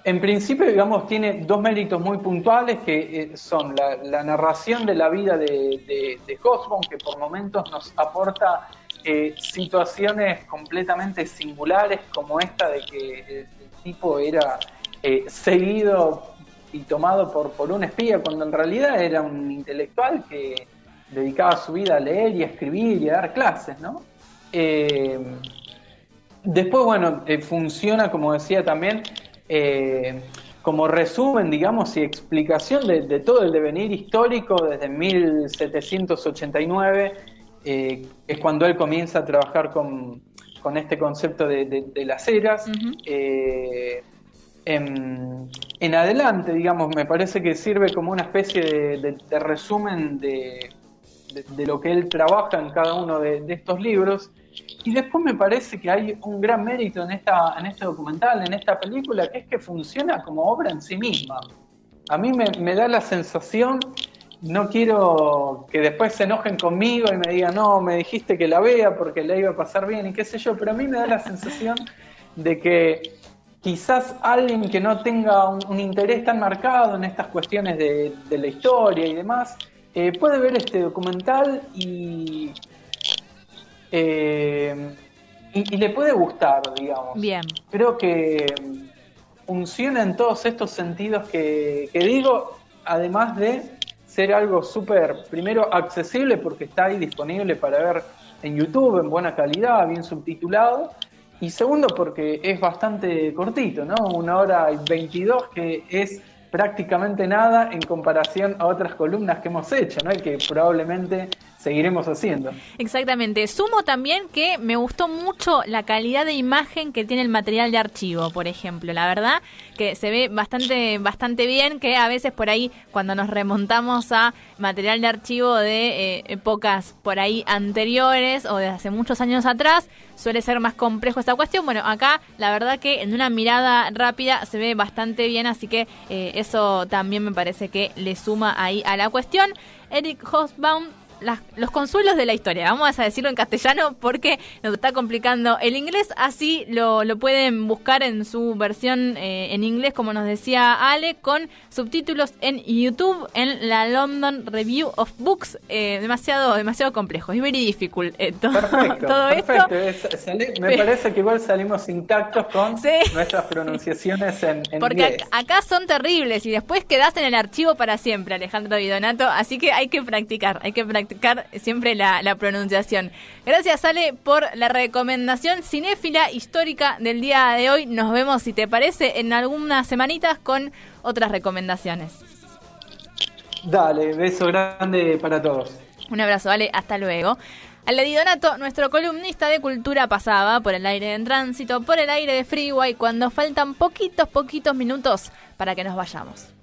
en 0.04 0.22
principio, 0.22 0.66
digamos, 0.66 1.08
tiene 1.08 1.44
dos 1.46 1.60
méritos 1.60 2.00
muy 2.00 2.20
puntuales, 2.20 2.80
que 2.86 3.22
eh, 3.22 3.38
son 3.38 3.76
la, 3.76 4.24
narración 4.24 4.86
de 4.86 4.96
la 4.96 5.10
vida 5.10 5.38
de, 5.38 5.48
de, 5.48 6.20
que 6.28 6.98
por 6.98 7.18
momentos 7.18 7.70
nos 7.72 7.92
aporta 7.98 8.70
eh, 9.04 9.34
situaciones 9.38 10.46
completamente 10.46 11.26
singulares 11.26 12.00
como 12.14 12.40
esta 12.40 12.70
de 12.70 12.82
que 12.82 13.20
el, 13.40 13.48
tipo 13.82 14.20
era 14.20 14.60
seguido 15.28 16.36
y 16.74 16.80
tomado 16.80 17.32
por, 17.32 17.52
por 17.52 17.72
un 17.72 17.84
espía 17.84 18.20
cuando 18.20 18.46
en 18.46 18.52
realidad 18.52 19.00
era 19.02 19.22
un 19.22 19.52
intelectual 19.52 20.24
que 20.30 20.68
dedicaba 21.10 21.58
su 21.58 21.74
vida 21.74 21.98
a 21.98 22.00
leer 22.00 22.36
y 22.36 22.44
a 22.44 22.48
escribir 22.48 23.02
y 23.02 23.10
a 23.10 23.14
dar 23.14 23.34
clases, 23.34 23.80
¿no? 23.80 24.04
Eh, 24.52 25.20
después, 26.44 26.86
bueno, 26.86 27.24
funciona, 27.42 28.12
como 28.12 28.34
decía 28.34 28.64
también, 28.64 29.02
como 30.62 30.88
resumen, 30.88 31.50
digamos, 31.50 31.98
y 31.98 32.02
explicación 32.02 32.86
de, 32.86 33.02
de, 33.02 33.20
todo 33.20 33.42
el 33.44 33.52
devenir 33.52 33.92
histórico 33.92 34.56
desde 34.68 34.88
1789 34.90 37.16
eh, 37.66 38.06
es 38.28 38.40
cuando 38.40 38.66
él 38.66 38.76
comienza 38.76 39.20
a 39.20 39.26
trabajar 39.26 39.72
con, 39.72 40.22
este 40.76 40.98
concepto 40.98 41.48
de, 41.48 42.06
las 42.06 42.28
eras. 42.28 42.66
Eh, 43.06 44.04
en, 44.66 45.50
adelante, 45.82 46.54
digamos, 46.54 46.94
me 46.96 47.06
parece 47.06 47.42
que 47.42 47.56
sirve 47.56 47.94
como 47.94 48.12
una 48.12 48.24
especie 48.24 48.62
de, 48.98 49.40
resumen 49.40 50.20
de, 50.20 50.70
lo 51.66 51.80
que 51.80 51.92
él 51.92 52.10
trabaja 52.10 52.60
en 52.60 52.70
cada 52.72 52.96
uno 52.96 53.20
de, 53.20 53.44
estos 53.48 53.80
libros. 53.80 54.32
Y 54.84 54.94
después 54.94 55.24
me 55.24 55.36
parece 55.36 55.80
que 55.80 55.90
hay 55.90 56.18
un 56.22 56.42
gran 56.42 56.64
mérito 56.64 57.04
en, 57.04 57.12
esta, 57.12 57.56
en 57.58 57.68
este 57.68 57.86
documental, 57.86 58.46
en 58.46 58.54
esta 58.54 58.80
película, 58.80 59.32
que 59.32 59.40
es 59.40 59.48
que 59.48 59.60
funciona 59.60 60.22
como 60.24 60.44
obra 60.44 60.72
en 60.72 60.82
sí 60.82 60.98
misma. 60.98 61.40
A 62.10 62.18
mí 62.18 62.34
me, 62.34 62.46
me 62.60 62.76
da 62.76 62.88
la 62.88 63.00
sensación 63.02 63.80
no 64.42 64.70
quiero 64.70 65.68
que 65.70 65.80
después 65.80 66.14
se 66.14 66.24
enojen 66.24 66.58
conmigo 66.58 67.08
y 67.12 67.18
me 67.18 67.34
digan, 67.34 67.56
no, 67.56 67.82
me 67.82 67.98
dijiste 67.98 68.38
que 68.38 68.48
la 68.48 68.60
vea 68.60 68.96
porque 68.96 69.24
la 69.24 69.36
iba 69.36 69.52
a 69.52 69.56
pasar 69.56 69.86
bien 69.86 70.08
y 70.08 70.14
qué 70.14 70.24
sé 70.24 70.38
yo, 70.38 70.56
pero 70.56 70.72
a 70.72 70.74
mí 70.74 70.88
me 70.88 70.98
da 70.98 71.08
la 71.08 71.20
sensación 71.20 71.76
de 72.36 72.60
que 72.60 73.02
quizás 73.62 74.16
alguien 74.22 74.70
que 74.70 74.80
no 74.80 75.02
tenga 75.02 75.50
un, 75.50 75.80
interés 75.80 76.24
tan 76.24 76.40
marcado 76.40 76.96
en 76.96 77.04
estas 77.04 77.28
cuestiones 77.28 77.78
de, 77.78 78.38
la 78.38 78.48
historia 78.48 79.06
y 79.06 79.16
demás, 79.16 79.58
eh, 79.94 80.12
puede 80.18 80.40
ver 80.40 80.58
este 80.58 80.82
documental 80.82 81.62
y, 81.74 82.52
eh, 83.92 84.96
y, 85.54 85.78
le 85.78 85.90
puede 85.90 86.14
gustar, 86.14 86.62
digamos. 86.76 87.20
Bien. 87.20 87.42
Creo 87.70 87.98
que 87.98 88.46
funciona 89.46 90.04
en 90.04 90.16
todos 90.16 90.46
estos 90.46 90.72
sentidos 90.72 91.28
que 91.30 91.90
digo, 91.94 92.58
además 92.86 93.36
de 93.36 93.80
ser 94.10 94.34
algo 94.34 94.64
súper, 94.64 95.24
primero, 95.30 95.72
accesible 95.74 96.38
porque 96.38 96.64
está 96.66 96.86
ahí 96.86 96.98
disponible 96.98 97.56
para 97.56 97.78
ver 97.80 98.04
en 98.42 98.56
YouTube 98.56 99.00
en 99.00 99.10
buena 99.10 99.36
calidad, 99.36 99.88
bien 99.88 100.04
subtitulado. 100.04 100.92
Y 101.42 101.50
segundo, 101.50 101.88
porque 101.88 102.42
es 102.44 102.60
bastante 102.60 103.34
cortito, 103.34 103.86
¿no? 103.86 103.96
Una 104.14 104.38
hora 104.38 104.72
y 104.72 104.78
22, 104.90 105.48
que 105.56 105.86
es 105.90 106.22
prácticamente 106.52 107.28
nada 107.28 107.70
en 107.72 107.82
comparación 107.82 108.56
a 108.60 108.66
otras 108.66 108.96
columnas 108.96 109.40
que 109.40 109.48
hemos 109.48 109.72
hecho, 109.72 110.00
¿no? 110.04 110.12
Y 110.12 110.18
que 110.18 110.38
probablemente 110.48 111.30
seguiremos 111.60 112.08
haciendo. 112.08 112.52
Exactamente. 112.78 113.46
Sumo 113.48 113.84
también 113.84 114.24
que 114.30 114.58
me 114.58 114.78
gustó 114.78 115.10
mucho 115.10 115.62
la 115.66 115.84
calidad 115.84 116.26
de 116.26 116.34
imagen 116.34 116.94
que 116.94 117.04
tiene 117.04 117.22
el 117.22 117.30
material 117.30 117.72
de 117.72 117.78
archivo, 117.78 118.32
por 118.32 118.48
ejemplo. 118.48 118.94
La 118.94 119.08
verdad 119.08 119.42
que 119.78 119.96
se 119.96 120.10
ve 120.10 120.30
bastante, 120.30 120.98
bastante 121.00 121.46
bien, 121.46 121.80
que 121.80 121.98
a 121.98 122.08
veces 122.08 122.32
por 122.32 122.50
ahí, 122.50 122.72
cuando 122.92 123.14
nos 123.14 123.30
remontamos 123.30 124.12
a 124.14 124.34
material 124.58 125.02
de 125.02 125.08
archivo 125.08 125.56
de 125.56 126.18
eh, 126.18 126.24
épocas 126.28 126.96
por 127.04 127.20
ahí 127.20 127.44
anteriores 127.46 128.46
o 128.46 128.56
de 128.56 128.68
hace 128.68 128.90
muchos 128.90 129.20
años 129.20 129.46
atrás, 129.46 129.90
suele 130.16 130.42
ser 130.42 130.62
más 130.62 130.74
complejo 130.74 131.20
esta 131.20 131.36
cuestión. 131.36 131.66
Bueno, 131.66 131.82
acá 131.84 132.22
la 132.38 132.52
verdad 132.52 132.80
que 132.80 133.02
en 133.02 133.14
una 133.14 133.30
mirada 133.30 133.90
rápida 133.92 134.46
se 134.46 134.60
ve 134.60 134.76
bastante 134.76 135.28
bien, 135.28 135.46
así 135.46 135.68
que 135.68 135.88
eh, 136.10 136.32
eso 136.36 136.86
también 136.86 137.24
me 137.24 137.34
parece 137.34 137.68
que 137.68 137.92
le 137.98 138.16
suma 138.16 138.56
ahí 138.58 138.82
a 138.86 138.96
la 138.96 139.10
cuestión. 139.10 139.52
Eric 139.92 140.22
Hosbaum 140.32 140.86
los 141.56 141.72
consuelos 141.72 142.16
de 142.16 142.26
la 142.26 142.34
historia. 142.34 142.72
Vamos 142.72 142.98
a 143.00 143.04
decirlo 143.04 143.30
en 143.30 143.36
castellano 143.36 143.96
porque 144.00 144.40
nos 144.64 144.74
está 144.74 144.92
complicando 144.92 145.58
el 145.60 145.76
inglés. 145.76 146.10
Así 146.16 146.66
lo, 146.70 147.04
lo 147.04 147.18
pueden 147.18 147.68
buscar 147.68 148.04
en 148.04 148.26
su 148.26 148.56
versión 148.56 149.18
eh, 149.18 149.54
en 149.54 149.64
inglés, 149.64 149.94
como 149.94 150.14
nos 150.14 150.26
decía 150.26 150.92
Ale, 150.92 151.16
con 151.16 151.50
subtítulos 151.70 152.34
en 152.42 152.64
YouTube 152.64 153.28
en 153.34 153.70
la 153.70 153.88
London 153.88 154.46
Review 154.46 154.92
of 154.96 155.12
Books. 155.18 155.58
Eh, 155.70 156.00
demasiado, 156.02 156.56
demasiado 156.56 156.94
complejo. 156.94 157.34
Es 157.34 157.42
very 157.42 157.66
difficult 157.66 158.16
eh, 158.18 158.34
perfecto, 158.34 159.08
todo 159.08 159.30
esto. 159.30 159.54
me 160.62 160.78
parece 160.78 161.14
que 161.14 161.20
igual 161.20 161.40
salimos 161.40 161.90
intactos 161.90 162.46
con 162.48 162.76
nuestras 163.14 163.46
pronunciaciones 163.46 164.42
en, 164.44 164.64
en 164.72 164.80
porque 164.80 165.18
acá 165.32 165.62
son 165.62 165.88
terribles 165.88 166.46
y 166.46 166.52
después 166.52 166.86
quedas 166.86 167.16
en 167.18 167.26
el 167.26 167.36
archivo 167.36 167.76
para 167.76 167.98
siempre, 167.98 168.36
Alejandro 168.36 168.78
Vidonato. 168.78 169.26
Así 169.28 169.58
que 169.58 169.72
hay 169.72 169.88
que 169.88 170.02
practicar, 170.04 170.60
hay 170.64 170.72
que 170.72 170.86
practicar 170.86 171.09
siempre 171.60 171.96
la, 171.96 172.36
pronunciación. 172.36 173.12
Gracias, 173.46 173.86
Ale, 173.86 174.14
por 174.14 174.46
la 174.56 174.70
recomendación 174.70 175.64
cinéfila 175.64 176.32
histórica 176.32 176.98
del 177.00 177.22
día 177.22 177.52
de 177.52 177.70
hoy. 177.70 177.86
Nos 177.86 178.12
vemos, 178.12 178.42
si 178.44 178.54
te 178.54 178.68
parece, 178.68 179.20
en 179.20 179.34
algunas 179.34 179.88
semanitas 179.88 180.38
con 180.40 180.72
otras 181.02 181.32
recomendaciones. 181.32 182.14
Dale, 183.64 184.16
beso 184.16 184.46
grande 184.46 185.18
para 185.22 185.42
todos. 185.42 185.72
Un 186.10 186.22
abrazo, 186.22 186.50
Ale, 186.50 186.70
hasta 186.74 186.98
luego. 186.98 187.38
Ale 187.86 188.16
Donato, 188.16 188.58
nuestro 188.58 188.90
columnista 188.90 189.48
de 189.48 189.60
cultura, 189.60 190.08
pasaba 190.08 190.60
por 190.62 190.76
el 190.76 190.86
aire 190.86 191.16
en 191.16 191.24
tránsito, 191.24 191.82
por 191.82 191.98
el 191.98 192.10
aire 192.10 192.34
de 192.34 192.46
Freeway, 192.46 192.94
cuando 192.94 193.30
faltan 193.32 193.74
poquitos, 193.74 194.28
poquitos 194.30 194.76
minutos 194.76 195.32
para 195.58 195.74
que 195.74 195.84
nos 195.84 195.96
vayamos. 195.96 196.59